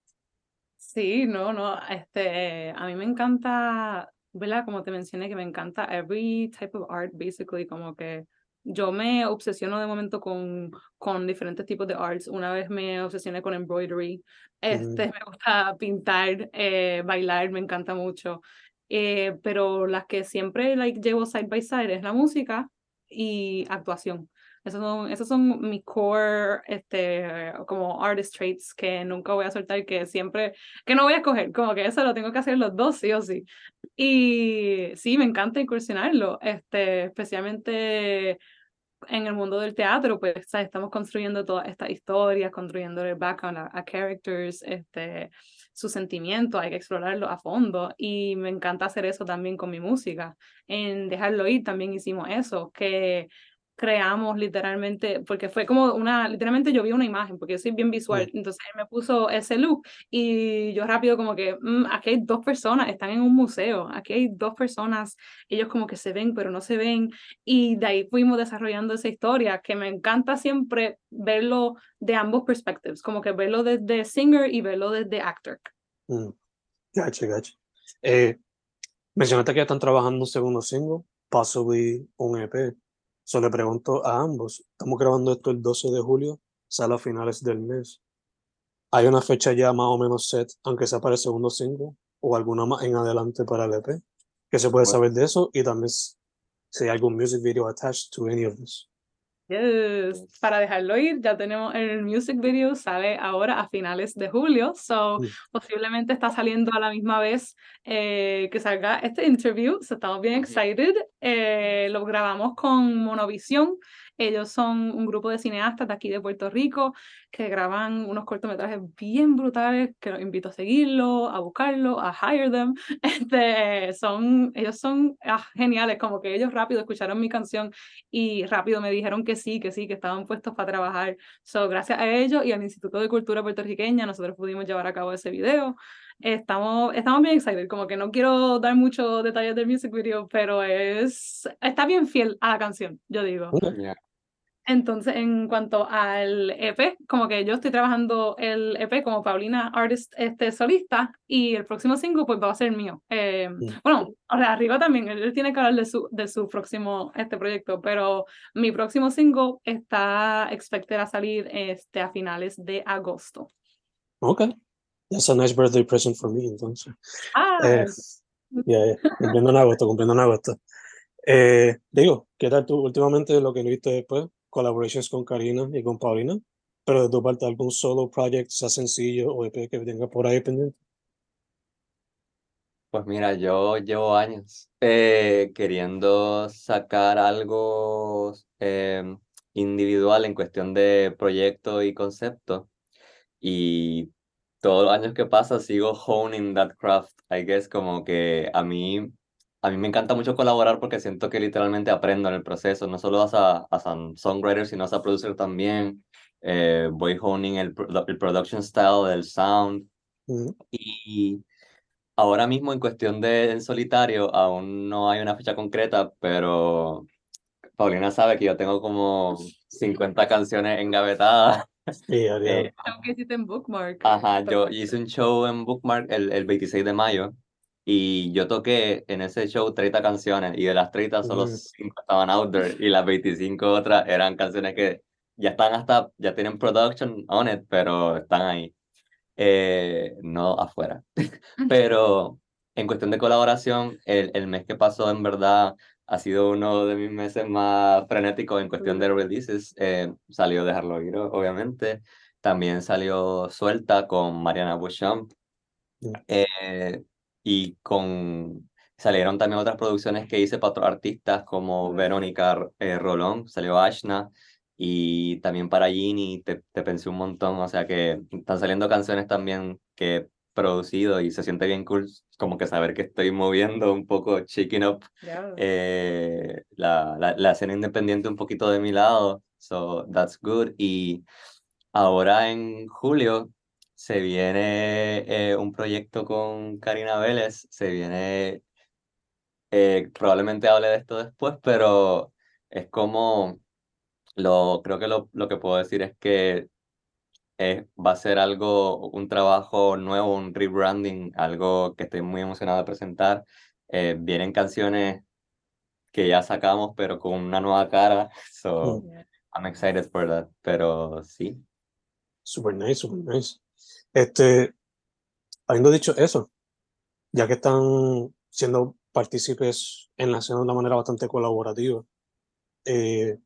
Sí, 0.77 1.27
no, 1.27 1.53
no, 1.53 1.79
este, 1.89 2.71
a 2.71 2.87
mí 2.87 2.95
me 2.95 3.05
encanta, 3.05 4.13
¿verdad? 4.33 4.65
Como 4.65 4.83
te 4.83 4.91
mencioné, 4.91 5.29
que 5.29 5.37
me 5.37 5.43
encanta 5.43 5.85
every 5.87 6.51
type 6.59 6.77
of 6.77 6.87
art, 6.91 7.13
basically, 7.15 7.67
como 7.67 7.97
que 7.97 8.27
yo 8.71 8.93
me 8.93 9.25
obsesiono 9.27 9.81
de 9.81 9.87
momento 9.87 10.21
con, 10.21 10.71
con 10.99 11.27
diferentes 11.27 11.65
tipos 11.65 11.87
de 11.87 11.95
arts. 11.95 12.29
Una 12.29 12.53
vez 12.53 12.69
me 12.69 13.01
obsesioné 13.03 13.41
con 13.41 13.55
embroidery, 13.55 14.23
este, 14.61 15.07
me 15.15 15.21
gusta 15.27 15.75
pintar, 15.79 16.51
eh, 16.53 17.03
bailar, 17.05 17.51
me 17.51 17.61
encanta 17.61 17.95
mucho. 17.95 18.43
Eh, 18.91 19.37
pero 19.43 19.87
las 19.87 20.07
que 20.07 20.25
siempre 20.25 20.77
like, 20.77 21.01
llevo 21.01 21.27
side 21.27 21.47
by 21.47 21.63
side 21.63 21.95
es 21.95 22.03
la 22.03 22.13
música 22.13 22.69
y 23.09 23.65
actuación. 23.69 24.29
Esos 24.65 24.81
son, 24.81 25.11
esos 25.11 25.29
son 25.29 25.61
mis 25.61 25.83
core, 25.85 26.61
este, 26.67 27.53
como 27.67 28.05
artist 28.05 28.37
traits 28.37 28.75
que 28.75 29.03
nunca 29.05 29.33
voy 29.33 29.47
a 29.47 29.51
soltar, 29.51 29.85
que 29.87 30.05
siempre, 30.05 30.53
que 30.85 30.95
no 30.95 31.05
voy 31.05 31.15
a 31.15 31.19
escoger, 31.19 31.53
como 31.53 31.75
que 31.75 31.87
eso 31.87 32.05
lo 32.05 32.13
tengo 32.13 32.33
que 32.33 32.39
hacer 32.41 32.59
los 32.59 32.77
dos, 32.77 32.97
sí 32.97 33.13
o 33.13 33.23
sí. 33.23 33.45
Y 33.97 34.91
sí, 34.95 35.17
me 35.17 35.25
encanta 35.25 35.61
incursionarlo, 35.61 36.39
este, 36.43 37.05
especialmente 37.05 38.39
en 39.07 39.27
el 39.27 39.35
mundo 39.35 39.61
del 39.61 39.75
teatro, 39.75 40.19
pues 40.19 40.35
estamos 40.53 40.91
construyendo 40.91 41.45
todas 41.45 41.69
estas 41.69 41.91
historias, 41.91 42.51
construyendo 42.51 43.05
el 43.05 43.15
background 43.15 43.59
a, 43.73 43.85
characters, 43.85 44.63
este, 44.63 45.31
su 45.73 45.89
sentimiento, 45.89 46.59
hay 46.59 46.71
que 46.71 46.77
explorarlo 46.77 47.29
a 47.29 47.39
fondo 47.39 47.95
y 47.97 48.35
me 48.37 48.49
encanta 48.49 48.87
hacer 48.87 49.07
eso 49.07 49.25
también 49.25 49.57
con 49.57 49.71
mi 49.71 49.81
música. 49.81 50.37
En 50.67 51.09
Dejarlo 51.09 51.47
Ir 51.47 51.63
también 51.63 51.95
hicimos 51.95 52.29
eso, 52.29 52.71
que 52.75 53.29
creamos 53.79 54.37
literalmente, 54.37 55.21
porque 55.21 55.49
fue 55.49 55.65
como 55.65 55.95
una, 55.95 56.29
literalmente 56.29 56.73
yo 56.73 56.83
vi 56.83 56.91
una 56.91 57.05
imagen, 57.05 57.39
porque 57.39 57.53
yo 57.53 57.59
soy 57.59 57.71
bien 57.71 57.93
visual, 57.93 58.29
entonces 58.35 58.59
él 58.67 58.77
me 58.77 58.87
puso 58.87 59.31
ese 59.31 59.57
look 59.57 59.87
y 60.11 60.73
yo 60.73 60.85
rápido 60.85 61.17
como 61.17 61.37
que, 61.37 61.57
mm, 61.61 61.87
aquí 61.87 62.11
hay 62.11 62.21
dos 62.21 62.45
personas, 62.45 62.89
están 62.89 63.11
en 63.11 63.23
un 63.23 63.35
museo, 63.35 63.89
aquí 63.93 64.13
hay 64.13 64.29
dos 64.33 64.55
personas, 64.55 65.17
ellos 65.49 65.69
como 65.69 65.87
que 65.87 65.97
se 65.97 66.13
ven, 66.13 66.35
pero 66.35 66.51
no 66.51 66.61
se 66.61 66.77
ven, 66.77 67.11
y 67.45 67.77
de 67.77 67.87
ahí 67.87 68.09
fuimos 68.11 68.37
desarrollando 68.37 68.95
esa 68.95 69.07
historia, 69.07 69.61
que 69.63 69.77
me 69.77 69.87
encanta 69.87 70.37
siempre 70.37 70.99
verlo 71.09 71.77
de 72.01 72.17
ambos 72.17 72.43
perspectives, 72.43 73.01
como 73.01 73.21
que 73.21 73.31
verlo 73.31 73.63
desde 73.63 74.05
singer 74.05 74.53
y 74.53 74.61
verlo 74.61 74.91
desde 74.91 75.21
actor. 75.21 75.61
Mm. 76.09 76.31
Gacho, 76.95 77.29
gacho. 77.29 77.53
Eh, 78.03 78.39
mencionaste 79.15 79.53
que 79.53 79.59
ya 79.59 79.63
están 79.63 79.79
trabajando 79.79 80.19
un 80.19 80.27
segundo 80.27 80.61
single, 80.63 81.05
possibly 81.29 82.09
un 82.17 82.41
EP. 82.41 82.75
Solo 83.29 83.49
le 83.49 83.53
pregunto 83.53 84.07
a 84.07 84.23
ambos, 84.23 84.65
estamos 84.71 84.99
grabando 84.99 85.33
esto 85.33 85.51
el 85.51 85.61
12 85.61 85.91
de 85.91 86.01
julio, 86.01 86.41
sale 86.67 86.95
a 86.95 86.99
finales 86.99 87.45
del 87.45 87.59
mes. 87.59 88.01
¿Hay 88.91 89.07
una 89.07 89.21
fecha 89.21 89.53
ya 89.53 89.71
más 89.75 89.89
o 89.89 89.99
menos 89.99 90.31
set, 90.31 90.51
aunque 90.65 90.87
sea 90.87 90.99
para 90.99 91.15
el 91.15 91.19
segundo 91.19 91.51
single, 91.51 91.95
o 92.21 92.37
alguna 92.37 92.65
más 92.65 92.85
en 92.85 92.97
adelante 92.97 93.45
para 93.45 93.67
el 93.67 93.75
EP? 93.75 94.03
¿Qué 94.51 94.59
se 94.59 94.71
puede 94.71 94.87
saber 94.87 95.13
de 95.13 95.25
eso? 95.25 95.51
Y 95.53 95.63
también 95.63 95.91
si 95.91 96.85
hay 96.85 96.89
algún 96.89 97.17
music 97.17 97.43
video 97.43 97.69
attached 97.69 98.11
to 98.13 98.25
any 98.29 98.47
of 98.47 98.57
this. 98.57 98.89
Yes. 99.49 100.39
Para 100.41 100.59
dejarlo 100.59 100.99
ir, 100.99 101.23
ya 101.23 101.35
tenemos 101.35 101.75
el 101.75 102.03
music 102.05 102.39
video, 102.39 102.75
sale 102.75 103.17
ahora 103.17 103.59
a 103.59 103.69
finales 103.71 104.15
de 104.15 104.29
julio, 104.29 104.75
so 104.77 105.17
posiblemente 105.51 106.13
está 106.13 106.29
saliendo 106.29 106.71
a 106.75 106.81
la 106.81 106.91
misma 106.91 107.19
vez 107.19 107.57
eh, 107.83 108.51
que 108.53 108.61
salga 108.61 108.99
este 108.99 109.25
interview, 109.25 109.79
so 109.81 109.95
estamos 109.95 110.21
bien 110.21 110.41
excited. 110.41 110.95
Eh, 111.23 111.89
lo 111.91 112.05
grabamos 112.05 112.55
con 112.57 113.03
Monovisión, 113.03 113.77
ellos 114.19 114.51
son 114.51 114.91
un 114.91 115.07
grupo 115.07 115.31
de 115.31 115.39
cineastas 115.39 115.89
de 115.89 115.95
aquí 115.95 116.11
de 116.11 116.21
Puerto 116.21 116.51
Rico 116.51 116.95
que 117.31 117.49
graban 117.49 118.05
unos 118.05 118.25
cortometrajes 118.25 118.81
bien 118.97 119.37
brutales, 119.37 119.91
que 120.01 120.11
los 120.11 120.21
invito 120.21 120.49
a 120.49 120.53
seguirlo, 120.53 121.29
a 121.29 121.41
buscarlo, 121.41 122.01
a 122.01 122.13
hire 122.13 122.51
them. 122.51 122.75
Este, 123.03 123.93
son, 123.95 124.53
ellos 124.55 124.79
son 124.79 125.17
ah, 125.25 125.45
geniales, 125.55 125.99
como 125.99 126.21
que 126.21 126.35
ellos 126.35 126.53
rápido 126.53 126.81
escucharon 126.81 127.21
mi 127.21 127.29
canción 127.29 127.73
y 128.11 128.45
rápido 128.47 128.81
me 128.81 128.91
dijeron 128.91 129.25
que 129.25 129.37
sí, 129.37 129.61
que 129.61 129.73
sí, 129.73 129.87
que 129.87 129.95
estaban 129.95 130.27
puestos 130.27 130.55
para 130.55 130.73
trabajar. 130.73 131.17
So, 131.43 131.69
gracias 131.69 131.99
a 131.99 132.09
ellos 132.09 132.45
y 132.45 132.53
al 132.53 132.63
Instituto 132.63 132.99
de 133.01 133.09
Cultura 133.09 133.43
Puertorriqueña, 133.43 134.07
nosotros 134.07 134.37
pudimos 134.37 134.67
llevar 134.67 134.87
a 134.87 134.93
cabo 134.93 135.13
ese 135.13 135.31
video. 135.31 135.77
Estamos, 136.21 136.95
estamos 136.97 137.23
bien 137.23 137.37
excited, 137.37 137.69
como 137.69 137.87
que 137.87 137.97
no 137.97 138.11
quiero 138.11 138.59
dar 138.59 138.75
muchos 138.75 139.23
detalles 139.23 139.55
del 139.55 139.69
music 139.69 139.93
video, 139.93 140.27
pero 140.29 140.63
es, 140.65 141.49
está 141.61 141.87
bien 141.87 142.09
fiel 142.09 142.37
a 142.41 142.51
la 142.51 142.59
canción, 142.59 143.01
yo 143.09 143.23
digo. 143.23 143.51
Entonces, 144.69 145.17
en 145.17 145.49
cuanto 145.49 145.89
al 145.89 146.51
EP, 146.51 146.99
como 147.09 147.27
que 147.27 147.43
yo 147.47 147.55
estoy 147.55 147.71
trabajando 147.71 148.37
el 148.37 148.77
EP 148.77 149.03
como 149.03 149.23
Paulina 149.23 149.69
Artist 149.69 150.13
este, 150.19 150.53
solista 150.53 151.11
y 151.27 151.55
el 151.55 151.65
próximo 151.65 151.97
single 151.97 152.27
pues 152.27 152.39
va 152.39 152.51
a 152.51 152.55
ser 152.55 152.73
mío. 152.73 153.03
Eh, 153.09 153.49
bueno, 153.83 154.09
o 154.31 154.37
sea, 154.37 154.53
arriba 154.53 154.79
también, 154.79 155.09
él, 155.09 155.33
tiene 155.33 155.55
que 155.55 155.61
hablar 155.61 155.75
de 155.75 155.87
su, 155.87 156.07
de 156.11 156.29
su 156.29 156.51
próximo 156.51 157.13
este 157.15 157.39
proyecto, 157.39 157.81
pero 157.81 158.27
mi 158.53 158.71
próximo 158.71 159.11
single 159.11 159.55
está 159.65 160.49
expected 160.51 160.97
a 160.97 161.07
salir 161.07 161.49
este, 161.51 162.03
a 162.03 162.11
finales 162.11 162.55
de 162.63 162.83
agosto. 162.85 163.49
Ok. 164.19 164.43
That's 165.09 165.31
a 165.31 165.35
nice 165.35 165.55
birthday 165.55 165.85
present 165.85 166.15
for 166.15 166.31
me, 166.31 166.45
entonces. 166.45 166.93
Ah. 167.35 167.57
Eh, 167.65 167.87
yeah, 168.67 168.97
cumpliendo 169.19 169.49
en 169.49 169.57
agosto, 169.57 169.87
cumpliendo 169.87 170.13
en 170.13 170.21
agosto. 170.21 170.61
Eh, 171.27 171.79
digo, 171.91 172.29
¿qué 172.37 172.51
tal 172.51 172.67
tú 172.67 172.77
últimamente 172.77 173.41
lo 173.41 173.55
que 173.55 173.63
viste 173.63 173.93
después? 173.93 174.27
Collaborations 174.51 175.09
con 175.09 175.25
Karina 175.25 175.69
y 175.73 175.83
con 175.83 175.99
Paulina, 175.99 176.39
pero 176.85 177.03
de 177.03 177.09
tu 177.11 177.23
parte 177.23 177.47
algún 177.47 177.71
solo 177.71 178.11
project, 178.11 178.51
sea 178.51 178.69
sencillo 178.69 179.33
o 179.35 179.45
EP 179.45 179.69
que 179.69 179.81
tenga 179.81 180.09
por 180.09 180.27
ahí 180.27 180.41
pendiente. 180.41 180.77
Pues 182.91 183.05
mira, 183.05 183.35
yo 183.35 183.77
llevo 183.77 184.17
años 184.17 184.71
eh, 184.81 185.53
queriendo 185.55 186.49
sacar 186.49 187.19
algo 187.19 188.33
eh, 188.61 189.05
individual 189.53 190.25
en 190.25 190.35
cuestión 190.35 190.73
de 190.73 191.15
proyecto 191.19 191.83
y 191.83 191.93
concepto. 191.93 192.71
Y 193.41 194.11
todos 194.61 194.85
los 194.85 194.93
años 194.93 195.15
que 195.15 195.27
pasa 195.27 195.61
sigo 195.61 195.93
honing 195.93 196.55
that 196.55 196.77
craft. 196.79 197.13
I 197.31 197.45
guess 197.45 197.69
como 197.69 198.05
que 198.05 198.51
a 198.55 198.65
mí 198.65 199.13
a 199.63 199.71
mí 199.71 199.77
me 199.77 199.89
encanta 199.89 200.15
mucho 200.15 200.37
colaborar 200.37 200.79
porque 200.79 201.01
siento 201.01 201.29
que 201.31 201.41
literalmente 201.41 201.91
aprendo 201.91 202.29
en 202.29 202.37
el 202.37 202.43
proceso, 202.43 202.87
no 202.87 202.99
solo 202.99 203.23
as 203.23 203.35
a, 203.35 203.67
as 203.71 203.87
a 203.87 203.97
songwriter, 204.15 204.67
sino 204.67 204.85
as 204.85 204.93
a 204.93 205.03
producer 205.03 205.35
también. 205.35 206.05
Eh, 206.41 206.89
voy 206.93 207.19
honing 207.21 207.57
el, 207.57 207.75
el 208.07 208.19
production 208.19 208.63
style 208.63 209.09
del 209.09 209.25
sound. 209.25 209.89
Y 210.71 211.43
ahora 212.17 212.47
mismo 212.47 212.73
en 212.73 212.79
cuestión 212.79 213.21
de 213.21 213.51
en 213.51 213.61
solitario, 213.61 214.33
aún 214.35 214.89
no 214.89 215.11
hay 215.11 215.21
una 215.21 215.35
fecha 215.35 215.57
concreta, 215.57 216.13
pero 216.21 217.07
Paulina 217.77 218.11
sabe 218.11 218.39
que 218.39 218.45
yo 218.45 218.57
tengo 218.57 218.81
como 218.81 219.37
50 219.69 220.29
canciones 220.29 220.81
engavetadas. 220.81 221.65
Sí, 222.07 222.27
eh, 222.45 222.73
en 223.31 223.47
Bookmark. 223.47 224.01
Ajá, 224.05 224.45
yo 224.45 224.69
hice 224.69 224.97
un 224.97 225.07
show 225.07 225.47
en 225.47 225.65
Bookmark 225.65 226.13
el, 226.13 226.31
el 226.31 226.45
26 226.45 226.85
de 226.85 226.93
mayo 226.93 227.35
y 227.91 228.33
yo 228.33 228.47
toqué 228.49 229.07
en 229.09 229.23
ese 229.23 229.49
show 229.49 229.73
30 229.73 230.03
canciones 230.03 230.53
y 230.59 230.65
de 230.65 230.75
las 230.75 230.91
30 230.91 231.23
solo 231.23 231.47
5 231.47 232.03
estaban 232.03 232.29
outdoor 232.29 232.79
y 232.79 232.91
las 232.91 233.07
25 233.07 233.67
otras 233.67 234.07
eran 234.07 234.37
canciones 234.37 234.75
que 234.75 235.01
ya 235.37 235.51
están 235.51 235.73
hasta, 235.73 236.11
ya 236.19 236.35
tienen 236.35 236.59
production 236.59 237.25
on 237.29 237.49
it, 237.49 237.63
pero 237.67 238.19
están 238.19 238.43
ahí, 238.43 238.75
eh, 239.39 240.17
no 240.21 240.53
afuera. 240.61 241.03
pero 241.71 242.39
en 242.75 242.87
cuestión 242.87 243.11
de 243.11 243.17
colaboración, 243.17 243.99
el, 244.05 244.33
el 244.35 244.49
mes 244.49 244.67
que 244.67 244.75
pasó 244.75 245.11
en 245.11 245.23
verdad 245.23 245.75
ha 246.07 246.19
sido 246.19 246.51
uno 246.51 246.85
de 246.85 246.95
mis 246.95 247.11
meses 247.11 247.49
más 247.49 248.07
frenéticos 248.07 248.61
en 248.61 248.69
cuestión 248.69 248.99
de 248.99 249.09
releases. 249.09 249.75
Eh, 249.79 250.13
salió 250.29 250.67
Dejarlo 250.67 251.01
Ir, 251.01 251.17
obviamente. 251.17 252.03
También 252.43 252.83
salió 252.83 253.49
Suelta 253.49 254.07
con 254.07 254.43
Mariana 254.43 254.75
Bouchamp. 254.75 255.33
Eh, 256.27 257.03
y 257.49 257.77
con 257.83 258.69
salieron 258.99 259.39
también 259.39 259.59
otras 259.61 259.77
producciones 259.77 260.29
que 260.29 260.39
hice 260.39 260.59
para 260.59 260.73
otros 260.73 260.87
artistas 260.87 261.45
como 261.45 261.95
Verónica 261.95 262.69
eh, 262.79 262.99
Rolón, 262.99 263.49
salió 263.49 263.79
Ashna, 263.79 264.29
y 264.77 265.41
también 265.41 265.71
para 265.71 265.89
Gini 265.89 266.43
te, 266.43 266.63
te 266.73 266.83
pensé 266.83 267.09
un 267.09 267.17
montón, 267.17 267.59
o 267.59 267.69
sea 267.69 267.87
que 267.87 268.21
están 268.31 268.59
saliendo 268.59 268.89
canciones 268.89 269.27
también 269.27 269.81
que 269.95 270.17
he 270.17 270.29
producido 270.53 271.21
y 271.23 271.31
se 271.31 271.43
siente 271.43 271.67
bien 271.67 271.85
cool 271.87 272.07
como 272.37 272.59
que 272.59 272.67
saber 272.67 272.93
que 272.93 273.03
estoy 273.03 273.31
moviendo 273.31 273.95
un 273.95 274.07
poco, 274.07 274.41
shaking 274.41 274.85
up 274.85 275.05
eh, 275.57 276.65
la, 276.73 277.17
la, 277.19 277.35
la 277.37 277.53
escena 277.53 277.73
independiente 277.73 278.29
un 278.29 278.37
poquito 278.37 278.71
de 278.71 278.81
mi 278.81 278.93
lado, 278.93 279.43
so 279.57 280.07
that's 280.13 280.39
good. 280.43 280.73
Y 280.77 281.25
ahora 281.93 282.51
en 282.51 282.89
julio 282.89 283.51
se 283.99 284.21
viene 284.21 285.25
eh, 285.27 285.57
un 285.57 285.73
proyecto 285.73 286.25
con 286.25 286.79
Karina 286.79 287.19
Vélez, 287.19 287.67
se 287.69 287.91
viene, 287.91 288.63
eh, 289.73 290.09
probablemente 290.15 290.69
hable 290.69 290.87
de 290.87 290.97
esto 290.99 291.17
después, 291.17 291.57
pero 291.61 292.33
es 292.71 292.89
como, 292.91 293.59
lo, 294.37 294.83
creo 294.85 295.01
que 295.01 295.09
lo, 295.09 295.29
lo 295.33 295.49
que 295.49 295.57
puedo 295.57 295.79
decir 295.79 296.03
es 296.03 296.17
que 296.17 296.69
va 297.61 298.13
a 298.13 298.17
ser 298.17 298.39
algo, 298.39 299.11
un 299.11 299.29
trabajo 299.29 299.97
nuevo, 299.97 300.33
un 300.37 300.55
rebranding, 300.55 301.33
algo 301.35 301.97
que 301.97 302.05
estoy 302.05 302.23
muy 302.23 302.43
emocionado 302.43 302.79
de 302.79 302.85
presentar. 302.85 303.45
Eh, 303.89 304.17
vienen 304.17 304.53
canciones 304.53 305.25
que 306.13 306.29
ya 306.29 306.45
sacamos, 306.45 306.93
pero 306.97 307.19
con 307.19 307.33
una 307.33 307.61
nueva 307.61 307.89
cara. 307.89 308.31
So. 308.53 309.03
I'm 309.55 309.67
excited 309.67 310.09
for 310.09 310.29
that. 310.29 310.49
Pero 310.63 311.25
sí. 311.25 311.61
Super 312.45 312.75
nice, 312.75 313.01
super 313.01 313.19
nice. 313.19 313.59
Este, 314.19 314.75
habiendo 315.69 315.93
dicho 315.93 316.13
eso, 316.17 316.51
ya 317.31 317.47
que 317.47 317.53
están 317.53 318.35
siendo 318.51 318.97
partícipes 319.13 320.11
en 320.17 320.33
la 320.33 320.39
escena 320.39 320.59
de 320.59 320.65
una 320.65 320.75
manera 320.75 320.97
bastante 320.97 321.29
colaborativa, 321.29 322.05
eh, 322.85 323.39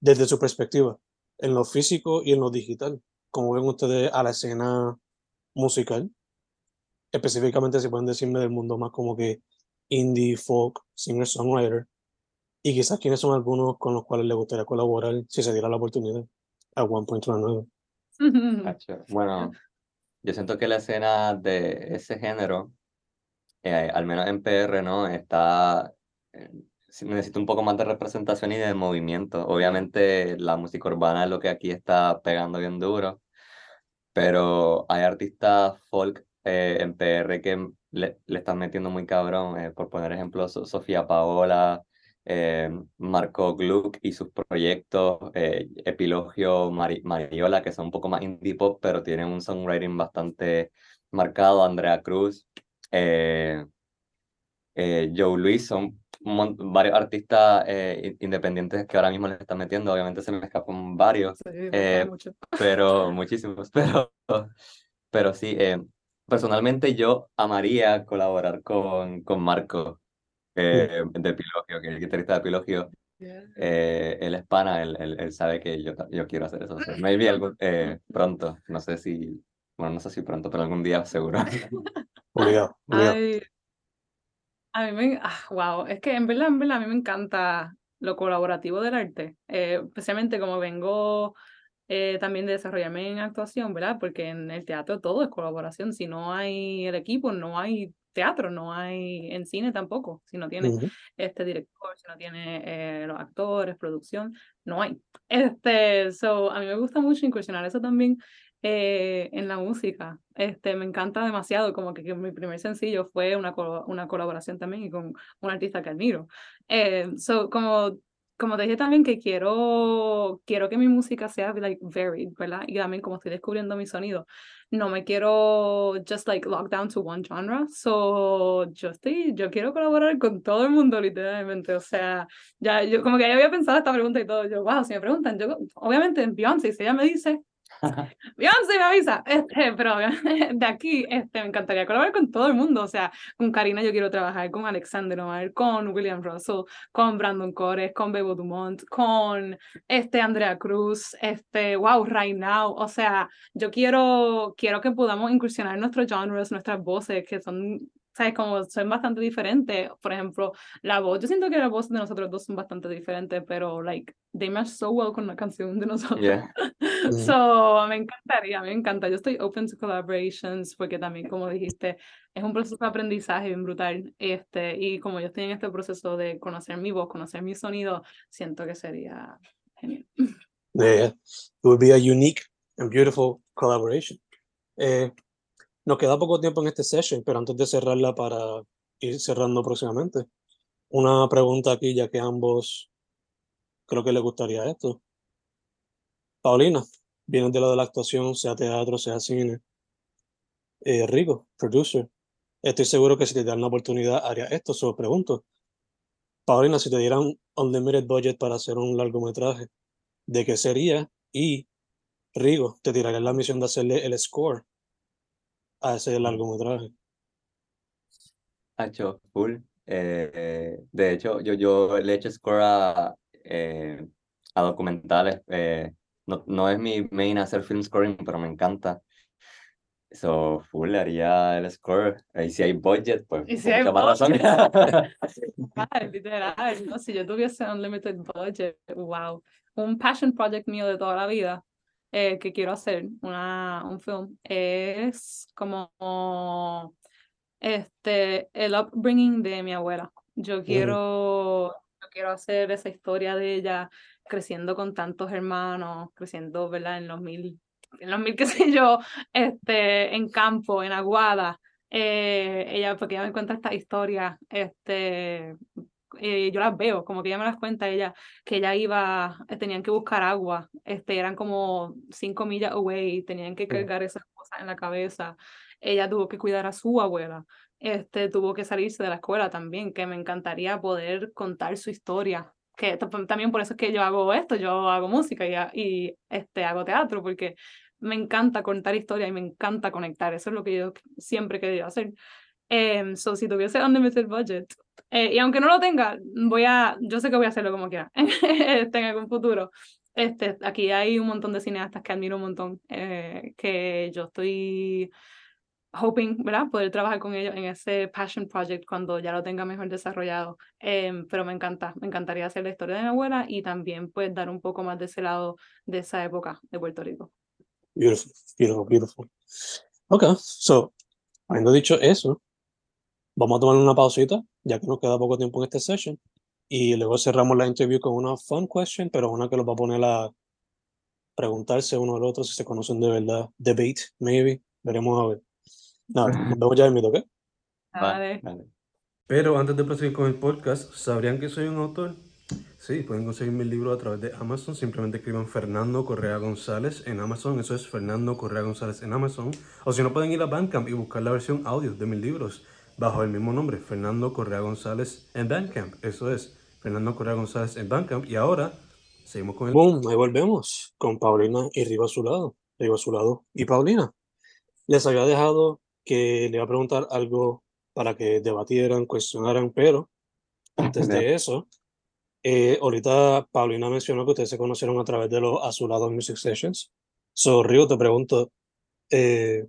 desde 0.00 0.28
su 0.28 0.38
perspectiva, 0.38 1.00
en 1.38 1.54
lo 1.54 1.64
físico 1.64 2.22
y 2.24 2.30
en 2.30 2.38
lo 2.38 2.50
digital, 2.50 3.02
como 3.32 3.52
ven 3.54 3.64
ustedes 3.64 4.12
a 4.12 4.22
la 4.22 4.30
escena 4.30 4.96
musical, 5.56 6.14
específicamente 7.10 7.80
si 7.80 7.88
pueden 7.88 8.06
decirme 8.06 8.38
del 8.38 8.50
mundo 8.50 8.78
más 8.78 8.92
como 8.92 9.16
que 9.16 9.42
indie, 9.88 10.36
folk, 10.36 10.78
singer-songwriter, 10.94 11.88
y 12.62 12.72
quizás 12.72 13.00
quiénes 13.00 13.18
son 13.18 13.34
algunos 13.34 13.78
con 13.78 13.94
los 13.94 14.04
cuales 14.04 14.26
les 14.26 14.36
gustaría 14.36 14.64
colaborar 14.64 15.24
si 15.28 15.42
se 15.42 15.52
diera 15.52 15.68
la 15.68 15.78
oportunidad 15.78 16.24
a 16.76 16.84
One 16.84 17.04
Point. 17.04 17.26
Bueno, 19.08 19.50
yo 20.22 20.34
siento 20.34 20.58
que 20.58 20.68
la 20.68 20.76
escena 20.76 21.34
de 21.34 21.94
ese 21.94 22.18
género, 22.18 22.72
eh, 23.62 23.90
al 23.92 24.06
menos 24.06 24.26
en 24.26 24.42
PR, 24.42 24.82
¿no? 24.82 25.06
Está, 25.06 25.94
eh, 26.32 26.50
necesita 27.02 27.38
un 27.38 27.46
poco 27.46 27.62
más 27.62 27.76
de 27.78 27.84
representación 27.84 28.52
y 28.52 28.56
de 28.58 28.74
movimiento. 28.74 29.46
Obviamente 29.46 30.36
la 30.38 30.56
música 30.56 30.88
urbana 30.88 31.24
es 31.24 31.30
lo 31.30 31.40
que 31.40 31.48
aquí 31.48 31.70
está 31.70 32.20
pegando 32.22 32.58
bien 32.58 32.78
duro, 32.78 33.22
pero 34.12 34.86
hay 34.88 35.02
artistas 35.02 35.80
folk 35.90 36.24
eh, 36.44 36.78
en 36.80 36.96
PR 36.96 37.40
que 37.40 37.70
le, 37.92 38.20
le, 38.26 38.38
están 38.38 38.58
metiendo 38.58 38.90
muy 38.90 39.06
cabrón. 39.06 39.72
por 39.74 39.88
poner 39.88 40.12
ejemplo, 40.12 40.48
Sofía 40.48 41.06
Paola, 41.06 41.84
eh, 42.32 42.70
Marco 42.98 43.56
Gluck 43.56 43.98
y 44.02 44.12
sus 44.12 44.30
proyectos, 44.30 45.32
eh, 45.34 45.68
Epilogio, 45.84 46.70
Mariola, 46.70 47.60
que 47.60 47.72
son 47.72 47.86
un 47.86 47.90
poco 47.90 48.08
más 48.08 48.22
indie 48.22 48.54
pop, 48.54 48.78
pero 48.80 49.02
tienen 49.02 49.26
un 49.26 49.40
songwriting 49.40 49.96
bastante 49.96 50.70
marcado, 51.10 51.64
Andrea 51.64 52.00
Cruz, 52.02 52.46
eh, 52.92 53.64
Joe 54.76 55.38
Luis, 55.38 55.66
son 55.66 56.00
varios 56.20 56.94
artistas 56.94 57.66
independientes 58.20 58.86
que 58.86 58.96
ahora 58.96 59.10
mismo 59.10 59.26
le 59.26 59.34
están 59.34 59.58
metiendo, 59.58 59.92
obviamente 59.92 60.22
se 60.22 60.30
me 60.30 60.44
escapan 60.44 60.96
varios, 60.96 61.36
pero 62.56 63.10
muchísimos, 63.12 63.70
pero, 63.74 64.12
pero 65.10 65.34
sí, 65.34 65.58
personalmente 66.26 66.94
yo 66.94 67.28
amaría 67.36 68.04
colaborar 68.04 68.62
con, 68.62 69.22
con 69.22 69.40
Marco 69.40 70.00
eh, 70.54 71.02
de 71.12 71.30
Epilogio, 71.30 71.80
que 71.80 71.88
es 71.88 71.94
el 71.94 72.00
guitarrista 72.00 72.34
de 72.34 72.38
Epilogio, 72.40 72.90
eh, 73.56 74.18
él 74.20 74.34
es 74.34 74.46
pana, 74.46 74.82
él, 74.82 74.96
él, 74.98 75.32
sabe 75.32 75.60
que 75.60 75.82
yo, 75.82 75.92
yo 76.10 76.26
quiero 76.26 76.46
hacer 76.46 76.62
eso. 76.62 76.76
maybe 76.98 77.28
algo, 77.28 77.52
eh, 77.58 77.98
pronto, 78.10 78.58
no 78.68 78.80
sé 78.80 78.96
si, 78.96 79.42
bueno, 79.76 79.94
no 79.94 80.00
sé 80.00 80.10
si 80.10 80.22
pronto, 80.22 80.50
pero 80.50 80.62
algún 80.62 80.82
día 80.82 81.04
seguro. 81.04 81.38
a 84.72 84.86
mí 84.86 84.92
me, 84.92 85.20
ah, 85.22 85.40
wow, 85.50 85.86
es 85.86 86.00
que 86.00 86.14
en 86.14 86.26
verdad, 86.26 86.48
en 86.48 86.58
verdad, 86.58 86.76
a 86.78 86.80
mí 86.80 86.86
me 86.86 86.94
encanta 86.94 87.76
lo 87.98 88.16
colaborativo 88.16 88.80
del 88.80 88.94
arte, 88.94 89.36
eh, 89.48 89.80
especialmente 89.84 90.40
como 90.40 90.58
vengo 90.58 91.34
eh, 91.88 92.18
también 92.20 92.46
de 92.46 92.52
desarrollarme 92.52 93.10
en 93.10 93.18
actuación, 93.18 93.74
¿verdad? 93.74 93.98
Porque 94.00 94.28
en 94.28 94.50
el 94.50 94.64
teatro 94.64 95.00
todo 95.00 95.22
es 95.22 95.28
colaboración, 95.28 95.92
si 95.92 96.06
no 96.06 96.32
hay 96.32 96.86
el 96.86 96.94
equipo, 96.94 97.32
no 97.32 97.58
hay 97.58 97.92
teatro, 98.12 98.50
no 98.50 98.72
hay 98.72 99.30
en 99.32 99.46
cine 99.46 99.72
tampoco, 99.72 100.22
si 100.24 100.38
no 100.38 100.48
tiene 100.48 100.70
este 101.16 101.44
director, 101.44 101.96
si 101.96 102.08
no 102.08 102.16
tiene 102.16 102.62
eh, 102.64 103.06
los 103.06 103.18
actores, 103.18 103.76
producción, 103.76 104.34
no 104.64 104.82
hay. 104.82 105.00
Este, 105.28 106.12
so, 106.12 106.50
a 106.50 106.60
mí 106.60 106.66
me 106.66 106.76
gusta 106.76 107.00
mucho 107.00 107.26
incursionar 107.26 107.64
eso 107.64 107.80
también 107.80 108.18
eh, 108.62 109.30
en 109.32 109.48
la 109.48 109.56
música. 109.56 110.18
Este, 110.34 110.74
me 110.76 110.84
encanta 110.84 111.24
demasiado, 111.24 111.72
como 111.72 111.94
que, 111.94 112.14
mi 112.14 112.32
primer 112.32 112.58
sencillo 112.58 113.06
fue 113.12 113.36
una, 113.36 113.54
una 113.86 114.06
colaboración 114.06 114.58
también 114.58 114.84
y 114.84 114.90
con 114.90 115.14
un 115.40 115.50
artista 115.50 115.82
que 115.82 115.90
admiro. 115.90 116.28
Eh, 116.68 117.10
so, 117.16 117.48
como 117.48 117.96
como 118.40 118.56
te 118.56 118.62
dije 118.62 118.76
también 118.76 119.04
que 119.04 119.18
quiero, 119.18 120.40
quiero 120.46 120.70
que 120.70 120.78
mi 120.78 120.88
música 120.88 121.28
sea 121.28 121.52
like 121.52 121.78
varied, 121.82 122.30
¿verdad? 122.38 122.62
Y 122.66 122.76
también 122.76 123.02
como 123.02 123.16
estoy 123.16 123.32
descubriendo 123.32 123.76
mi 123.76 123.86
sonido, 123.86 124.26
no 124.70 124.88
me 124.88 125.04
quiero 125.04 125.94
just 126.08 126.26
like 126.26 126.48
lock 126.48 126.70
down 126.70 126.88
to 126.88 127.02
one 127.02 127.22
genre. 127.22 127.66
So, 127.68 128.70
yo 128.72 128.88
estoy, 128.88 129.34
yo 129.34 129.50
quiero 129.50 129.74
colaborar 129.74 130.16
con 130.18 130.42
todo 130.42 130.64
el 130.64 130.70
mundo 130.70 131.00
literalmente. 131.00 131.74
O 131.74 131.80
sea, 131.80 132.26
ya 132.58 132.82
yo 132.82 133.02
como 133.02 133.18
que 133.18 133.28
ya 133.28 133.34
había 133.34 133.50
pensado 133.50 133.76
esta 133.76 133.92
pregunta 133.92 134.18
y 134.20 134.26
todo. 134.26 134.48
Yo, 134.48 134.64
wow, 134.64 134.84
si 134.84 134.94
me 134.94 135.00
preguntan, 135.00 135.38
yo 135.38 135.58
obviamente 135.74 136.22
en 136.22 136.34
Beyoncé, 136.34 136.72
si 136.72 136.82
ella 136.82 136.94
me 136.94 137.04
dice, 137.04 137.40
Beyoncé 138.36 138.78
me 138.78 138.84
avisa, 138.84 139.22
este, 139.26 139.72
pero 139.72 139.96
de 140.54 140.66
aquí 140.66 141.04
este, 141.08 141.40
me 141.40 141.48
encantaría 141.48 141.86
colaborar 141.86 142.12
con 142.12 142.30
todo 142.30 142.46
el 142.46 142.54
mundo, 142.54 142.82
o 142.82 142.88
sea, 142.88 143.12
con 143.36 143.52
Karina 143.52 143.82
yo 143.82 143.90
quiero 143.90 144.10
trabajar, 144.10 144.50
con 144.50 144.66
Alexander 144.66 145.20
Omar, 145.20 145.52
con 145.52 145.88
William 145.88 146.22
Russell, 146.22 146.62
con 146.92 147.18
Brandon 147.18 147.52
Cores, 147.52 147.92
con 147.94 148.12
Bebo 148.12 148.34
Dumont, 148.34 148.84
con 148.86 149.58
este 149.88 150.20
Andrea 150.20 150.58
Cruz, 150.58 151.16
este, 151.20 151.76
wow, 151.76 152.04
Right 152.04 152.36
Now, 152.36 152.72
o 152.72 152.88
sea, 152.88 153.28
yo 153.54 153.70
quiero, 153.70 154.54
quiero 154.56 154.80
que 154.80 154.90
podamos 154.92 155.30
incursionar 155.30 155.78
nuestros 155.78 156.06
genres, 156.06 156.50
nuestras 156.50 156.82
voces, 156.82 157.24
que 157.26 157.40
son 157.40 157.80
¿sabes? 158.20 158.34
Como 158.34 158.62
son 158.64 158.90
bastante 158.90 159.20
diferentes. 159.22 159.90
Por 160.02 160.12
ejemplo, 160.12 160.52
la 160.82 161.00
voz, 161.00 161.20
yo 161.20 161.26
siento 161.26 161.48
que 161.48 161.56
la 161.56 161.68
voz 161.68 161.88
de 161.88 161.98
nosotros 161.98 162.30
dos 162.30 162.44
son 162.44 162.54
bastante 162.54 162.86
diferentes, 162.90 163.42
pero, 163.46 163.82
like, 163.82 164.12
they 164.38 164.50
match 164.50 164.68
so 164.68 164.90
well 164.90 165.12
con 165.12 165.26
la 165.26 165.34
canción 165.34 165.80
de 165.80 165.86
nosotros. 165.86 166.20
so, 167.26 167.86
me 167.88 167.96
encantaría, 167.96 168.60
me 168.60 168.72
encanta. 168.72 169.08
Yo 169.08 169.14
estoy 169.14 169.38
open 169.40 169.66
to 169.66 169.78
collaborations 169.78 170.76
porque 170.76 170.98
también, 170.98 171.28
como 171.28 171.48
dijiste, 171.48 171.96
es 172.34 172.44
un 172.44 172.52
proceso 172.52 172.76
de 172.78 172.86
aprendizaje 172.86 173.48
bien 173.48 173.64
brutal. 173.64 174.14
Este, 174.18 174.76
y 174.76 175.00
como 175.00 175.18
yo 175.18 175.28
estoy 175.28 175.44
en 175.44 175.52
este 175.52 175.70
proceso 175.70 176.18
de 176.18 176.38
conocer 176.38 176.76
mi 176.76 176.90
voz, 176.90 177.08
conocer 177.08 177.40
mi 177.40 177.54
sonido, 177.54 178.02
siento 178.28 178.66
que 178.66 178.74
sería 178.74 179.38
genial. 179.76 180.04
Yeah, 180.74 181.06
it 181.06 181.14
would 181.64 181.80
be 181.80 181.90
a 181.90 181.96
unique 181.96 182.42
and 182.78 182.90
beautiful 182.90 183.40
collaboration. 183.54 184.18
Eh, 184.76 185.10
nos 185.84 185.98
queda 185.98 186.18
poco 186.18 186.40
tiempo 186.40 186.62
en 186.62 186.68
este 186.68 186.84
session, 186.84 187.22
pero 187.24 187.38
antes 187.38 187.56
de 187.56 187.66
cerrarla 187.66 188.14
para 188.14 188.62
ir 189.00 189.20
cerrando 189.20 189.62
próximamente, 189.62 190.26
una 190.90 191.28
pregunta 191.28 191.72
aquí, 191.72 191.94
ya 191.94 192.08
que 192.08 192.18
ambos 192.18 192.90
creo 193.86 194.04
que 194.04 194.12
les 194.12 194.22
gustaría 194.22 194.64
esto. 194.64 195.02
Paulina, 196.42 196.84
vienes 197.26 197.52
de 197.52 197.60
lo 197.60 197.70
de 197.70 197.76
la 197.76 197.84
actuación, 197.84 198.34
sea 198.34 198.54
teatro, 198.54 198.98
sea 198.98 199.20
cine. 199.20 199.60
Eh, 200.82 201.06
producer. 201.58 202.08
Estoy 202.62 202.84
seguro 202.84 203.16
que 203.18 203.26
si 203.26 203.34
te 203.34 203.44
dan 203.44 203.60
la 203.60 203.66
oportunidad 203.68 204.24
haría 204.24 204.46
esto, 204.46 204.74
solo 204.74 204.96
pregunto. 204.96 205.44
Paulina, 206.44 206.78
si 206.78 206.90
te 206.90 206.98
dieran 206.98 207.38
unlimited 207.56 208.06
budget 208.06 208.38
para 208.38 208.56
hacer 208.56 208.78
un 208.78 208.96
largometraje, 208.96 209.68
¿de 210.26 210.44
qué 210.44 210.56
sería? 210.56 211.10
Y 211.32 211.68
Rigo, 212.34 212.78
te 212.82 212.92
tiraría 212.92 213.20
la 213.20 213.32
misión 213.32 213.60
de 213.60 213.66
hacerle 213.66 214.04
el 214.06 214.18
score 214.18 214.64
a 215.80 215.96
ese 215.96 216.18
largometraje. 216.18 216.90
hecho 218.78 219.20
full. 219.32 219.56
Eh, 219.86 220.78
de 220.92 221.12
hecho, 221.12 221.40
yo, 221.40 221.54
yo 221.54 221.98
le 221.98 222.12
he 222.12 222.16
hecho 222.16 222.30
score 222.30 222.62
a, 222.62 223.14
eh, 223.44 224.06
a 224.54 224.62
documentales. 224.62 225.40
Eh, 225.48 225.92
no, 226.26 226.44
no 226.46 226.68
es 226.68 226.78
mi 226.78 227.08
main 227.10 227.38
hacer 227.38 227.62
film 227.62 227.82
scoring, 227.82 228.16
pero 228.16 228.38
me 228.38 228.48
encanta. 228.48 229.02
eso 230.08 230.60
full 230.70 230.94
haría 230.94 231.58
el 231.58 231.70
score. 231.70 232.22
Y 232.34 232.50
si 232.50 232.62
hay 232.62 232.72
budget, 232.72 233.26
pues 233.26 233.44
¿Y 233.46 233.56
si 233.58 233.70
hay 233.70 233.84
más 233.84 234.04
razón. 234.04 234.32
literal, 236.12 236.86
no, 236.86 236.98
si 236.98 237.12
yo 237.12 237.26
tuviese 237.26 237.64
unlimited 237.64 238.16
budget, 238.16 238.78
wow. 238.94 239.42
un 239.74 239.98
passion 239.98 240.32
project 240.32 240.68
mío 240.68 240.86
de 240.86 240.98
toda 240.98 241.16
la 241.16 241.26
vida 241.26 241.64
eh, 242.12 242.38
que 242.38 242.52
quiero 242.52 242.72
hacer, 242.72 243.06
una, 243.22 243.84
un 243.84 244.00
film, 244.00 244.36
es 244.42 245.48
como 245.54 246.94
este, 247.60 248.48
el 248.52 248.74
upbringing 248.74 249.42
de 249.42 249.62
mi 249.62 249.72
abuela. 249.74 250.12
Yo 250.34 250.64
quiero, 250.64 251.72
yo 251.72 252.08
quiero 252.10 252.30
hacer 252.30 252.70
esa 252.70 252.88
historia 252.88 253.36
de 253.36 253.54
ella 253.54 253.90
creciendo 254.24 254.74
con 254.74 254.94
tantos 254.94 255.30
hermanos, 255.32 256.08
creciendo, 256.14 256.68
¿verdad? 256.70 256.98
En 256.98 257.08
los 257.08 257.20
mil, 257.20 257.60
en 257.98 258.10
los 258.10 258.20
mil, 258.20 258.36
qué 258.36 258.46
sé 258.46 258.72
yo, 258.72 258.98
este, 259.32 260.14
en 260.14 260.30
campo, 260.30 260.82
en 260.82 260.92
Aguada. 260.92 261.60
Eh, 261.92 262.66
ella, 262.68 262.96
porque 262.96 263.16
ella 263.16 263.24
me 263.24 263.32
cuenta 263.32 263.54
esta 263.54 263.74
historia, 263.74 264.38
este, 264.48 265.56
eh, 266.18 266.50
yo 266.52 266.60
las 266.60 266.76
veo, 266.76 267.04
como 267.04 267.22
que 267.22 267.28
ella 267.28 267.38
me 267.38 267.44
las 267.44 267.56
cuenta, 267.56 267.88
ella, 267.88 268.14
que 268.44 268.56
ella 268.56 268.74
iba, 268.74 269.38
eh, 269.48 269.56
tenían 269.56 269.82
que 269.82 269.90
buscar 269.90 270.22
agua, 270.22 270.68
este, 270.84 271.18
eran 271.18 271.36
como 271.36 271.94
cinco 272.10 272.46
millas 272.46 272.72
away, 272.72 273.22
tenían 273.22 273.54
que 273.54 273.68
cargar 273.68 274.02
esas 274.02 274.24
cosas 274.34 274.60
en 274.60 274.66
la 274.66 274.76
cabeza, 274.76 275.36
ella 275.80 276.08
tuvo 276.08 276.28
que 276.28 276.38
cuidar 276.38 276.66
a 276.66 276.72
su 276.72 277.00
abuela, 277.00 277.44
este, 277.78 278.28
tuvo 278.28 278.54
que 278.54 278.64
salirse 278.64 279.02
de 279.02 279.08
la 279.08 279.16
escuela 279.16 279.50
también, 279.50 279.92
que 279.92 280.06
me 280.06 280.16
encantaría 280.16 280.80
poder 280.80 281.32
contar 281.32 281.76
su 281.76 281.90
historia, 281.90 282.52
que 282.76 282.96
también 282.96 283.50
por 283.52 283.60
eso 283.60 283.74
es 283.74 283.76
que 283.76 283.92
yo 283.92 284.02
hago 284.02 284.32
esto, 284.32 284.56
yo 284.56 284.88
hago 284.88 285.08
música 285.08 285.46
y, 285.46 285.80
y 285.80 286.14
este, 286.28 286.64
hago 286.64 286.84
teatro, 286.84 287.22
porque 287.22 287.54
me 288.00 288.14
encanta 288.14 288.62
contar 288.62 288.94
historia 288.94 289.26
y 289.26 289.32
me 289.32 289.40
encanta 289.40 289.90
conectar, 289.90 290.34
eso 290.34 290.50
es 290.50 290.54
lo 290.54 290.64
que 290.64 290.76
yo 290.76 290.92
siempre 291.18 291.58
he 291.58 291.60
querido 291.60 291.86
hacer. 291.86 292.12
Um, 292.70 293.16
so, 293.16 293.34
si 293.34 293.48
tuviese 293.48 293.82
unlimited 293.82 294.26
budget, 294.28 294.72
eh, 295.10 295.34
y 295.34 295.38
aunque 295.38 295.60
no 295.60 295.68
lo 295.68 295.80
tenga, 295.80 296.18
voy 296.48 296.64
a, 296.64 296.96
yo 297.00 297.20
sé 297.20 297.30
que 297.30 297.36
voy 297.36 297.46
a 297.46 297.50
hacerlo 297.50 297.70
como 297.72 297.88
quiera, 297.88 298.10
este, 298.14 298.98
en 298.98 299.04
algún 299.04 299.28
futuro. 299.28 299.70
Este, 300.14 300.58
aquí 300.62 300.90
hay 300.90 301.18
un 301.18 301.26
montón 301.26 301.52
de 301.52 301.60
cineastas 301.60 302.02
que 302.02 302.12
admiro 302.12 302.36
un 302.36 302.42
montón, 302.42 302.80
eh, 302.88 303.54
que 303.56 304.10
yo 304.14 304.24
estoy 304.24 305.10
hoping, 305.92 306.42
¿verdad? 306.44 306.66
Poder 306.70 306.90
trabajar 306.90 307.18
con 307.18 307.34
ellos 307.34 307.54
en 307.54 307.64
ese 307.64 308.08
passion 308.08 308.48
project 308.48 308.84
cuando 308.86 309.18
ya 309.18 309.32
lo 309.32 309.42
tenga 309.42 309.64
mejor 309.64 309.88
desarrollado. 309.88 310.58
Em, 310.78 311.26
pero 311.26 311.44
me 311.44 311.52
encanta, 311.52 311.94
me 312.00 312.06
encantaría 312.06 312.46
hacer 312.46 312.64
la 312.64 312.70
historia 312.70 312.96
de 312.96 313.02
mi 313.02 313.08
abuela 313.08 313.44
y 313.48 313.62
también 313.62 314.10
pues 314.10 314.34
dar 314.34 314.50
un 314.50 314.60
poco 314.60 314.82
más 314.82 314.98
de 314.98 315.06
ese 315.06 315.22
lado 315.22 315.56
de 315.86 315.98
esa 315.98 316.24
época 316.24 316.60
de 316.70 316.78
Puerto 316.78 317.02
Rico. 317.02 317.32
Beautiful, 317.94 318.32
beautiful, 318.58 318.86
beautiful. 318.88 319.30
Ok, 320.08 320.24
so, 320.38 320.92
habiendo 321.48 321.72
dicho 321.72 322.00
eso, 322.00 322.40
vamos 323.34 323.58
a 323.58 323.60
tomar 323.60 323.76
una 323.76 323.94
pausita, 323.94 324.42
ya 324.64 324.78
que 324.78 324.86
nos 324.86 325.00
queda 325.00 325.18
poco 325.18 325.38
tiempo 325.38 325.60
en 325.60 325.64
este 325.64 325.80
session. 325.80 326.18
Y 326.68 326.96
luego 326.96 327.18
cerramos 327.18 327.56
la 327.56 327.66
interview 327.66 327.98
con 327.98 328.14
una 328.14 328.36
fun 328.36 328.68
question, 328.68 329.10
pero 329.10 329.30
una 329.30 329.48
que 329.48 329.56
los 329.56 329.66
va 329.66 329.72
a 329.72 329.76
poner 329.76 330.02
a 330.04 330.30
preguntarse 331.34 331.96
uno 331.98 332.16
al 332.16 332.24
otro 332.24 332.44
si 332.44 332.54
se 332.54 332.64
conocen 332.64 333.00
de 333.00 333.10
verdad. 333.10 333.48
Debate, 333.58 334.02
maybe. 334.18 334.62
Veremos 334.82 335.20
a 335.20 335.28
ver. 335.28 335.42
Nada, 336.08 336.28
nos 336.28 336.58
vemos 336.58 336.76
ya 336.76 336.86
en 336.86 336.94
mi 336.94 337.02
toque. 337.02 337.24
Vale. 337.92 338.40
Pero 339.26 339.58
antes 339.58 339.76
de 339.76 339.84
proseguir 339.84 340.12
con 340.12 340.26
el 340.26 340.34
podcast, 340.34 340.92
¿sabrían 340.94 341.38
que 341.40 341.48
soy 341.48 341.66
un 341.66 341.76
autor? 341.76 342.14
Sí, 342.78 343.02
pueden 343.02 343.24
conseguir 343.24 343.52
mi 343.52 343.64
libro 343.64 343.92
a 343.92 343.98
través 343.98 344.20
de 344.20 344.32
Amazon. 344.34 344.74
Simplemente 344.74 345.18
escriban 345.18 345.46
Fernando 345.46 346.04
Correa 346.04 346.38
González 346.38 347.06
en 347.06 347.20
Amazon. 347.20 347.60
Eso 347.60 347.74
es 347.74 347.86
Fernando 347.86 348.36
Correa 348.36 348.62
González 348.62 349.02
en 349.02 349.12
Amazon. 349.12 349.50
O 349.84 349.92
si 349.92 350.02
no, 350.02 350.12
pueden 350.12 350.32
ir 350.32 350.42
a 350.42 350.46
Bandcamp 350.46 350.88
y 350.88 350.92
buscar 350.92 351.22
la 351.22 351.30
versión 351.30 351.62
audio 351.66 351.94
de 351.94 352.06
mis 352.06 352.20
libros 352.20 352.64
bajo 353.00 353.22
el 353.22 353.30
mismo 353.30 353.52
nombre, 353.54 353.78
Fernando 353.78 354.34
Correa 354.34 354.60
González 354.60 355.30
en 355.32 355.48
Bandcamp. 355.48 356.04
Eso 356.04 356.30
es, 356.30 356.58
Fernando 356.80 357.16
Correa 357.16 357.32
González 357.32 357.78
en 357.78 357.88
Bandcamp. 357.88 358.26
Y 358.26 358.36
ahora 358.36 358.74
seguimos 359.24 359.56
con 359.56 359.68
el... 359.68 359.74
Boom, 359.74 360.06
ahí 360.06 360.14
volvemos 360.14 360.94
con 360.98 361.18
Paulina 361.18 361.66
y 361.72 361.84
Riva 361.84 362.04
a 362.04 362.08
su 362.08 362.22
lado. 362.22 362.56
Riva 362.78 362.96
a 362.96 362.98
su 362.98 363.10
lado 363.10 363.46
y 363.54 363.64
Paulina. 363.64 364.12
Les 364.86 365.06
había 365.06 365.24
dejado 365.24 365.80
que 366.04 366.48
le 366.50 366.56
iba 366.58 366.64
a 366.64 366.68
preguntar 366.68 367.08
algo 367.10 367.62
para 367.94 368.16
que 368.18 368.40
debatieran, 368.40 369.06
cuestionaran, 369.06 369.70
pero 369.70 370.10
antes 370.76 371.08
de 371.08 371.34
eso, 371.34 371.68
eh, 372.42 372.78
ahorita 372.82 373.48
Paulina 373.50 373.88
mencionó 373.88 374.26
que 374.26 374.32
ustedes 374.32 374.50
se 374.50 374.58
conocieron 374.58 375.00
a 375.00 375.04
través 375.04 375.30
de 375.30 375.40
los 375.40 375.58
Azulados 375.62 376.12
Music 376.12 376.36
Sessions. 376.36 376.92
So, 377.32 377.62
Río, 377.62 377.86
te 377.86 377.96
pregunto, 377.96 378.52
eh, 379.10 379.66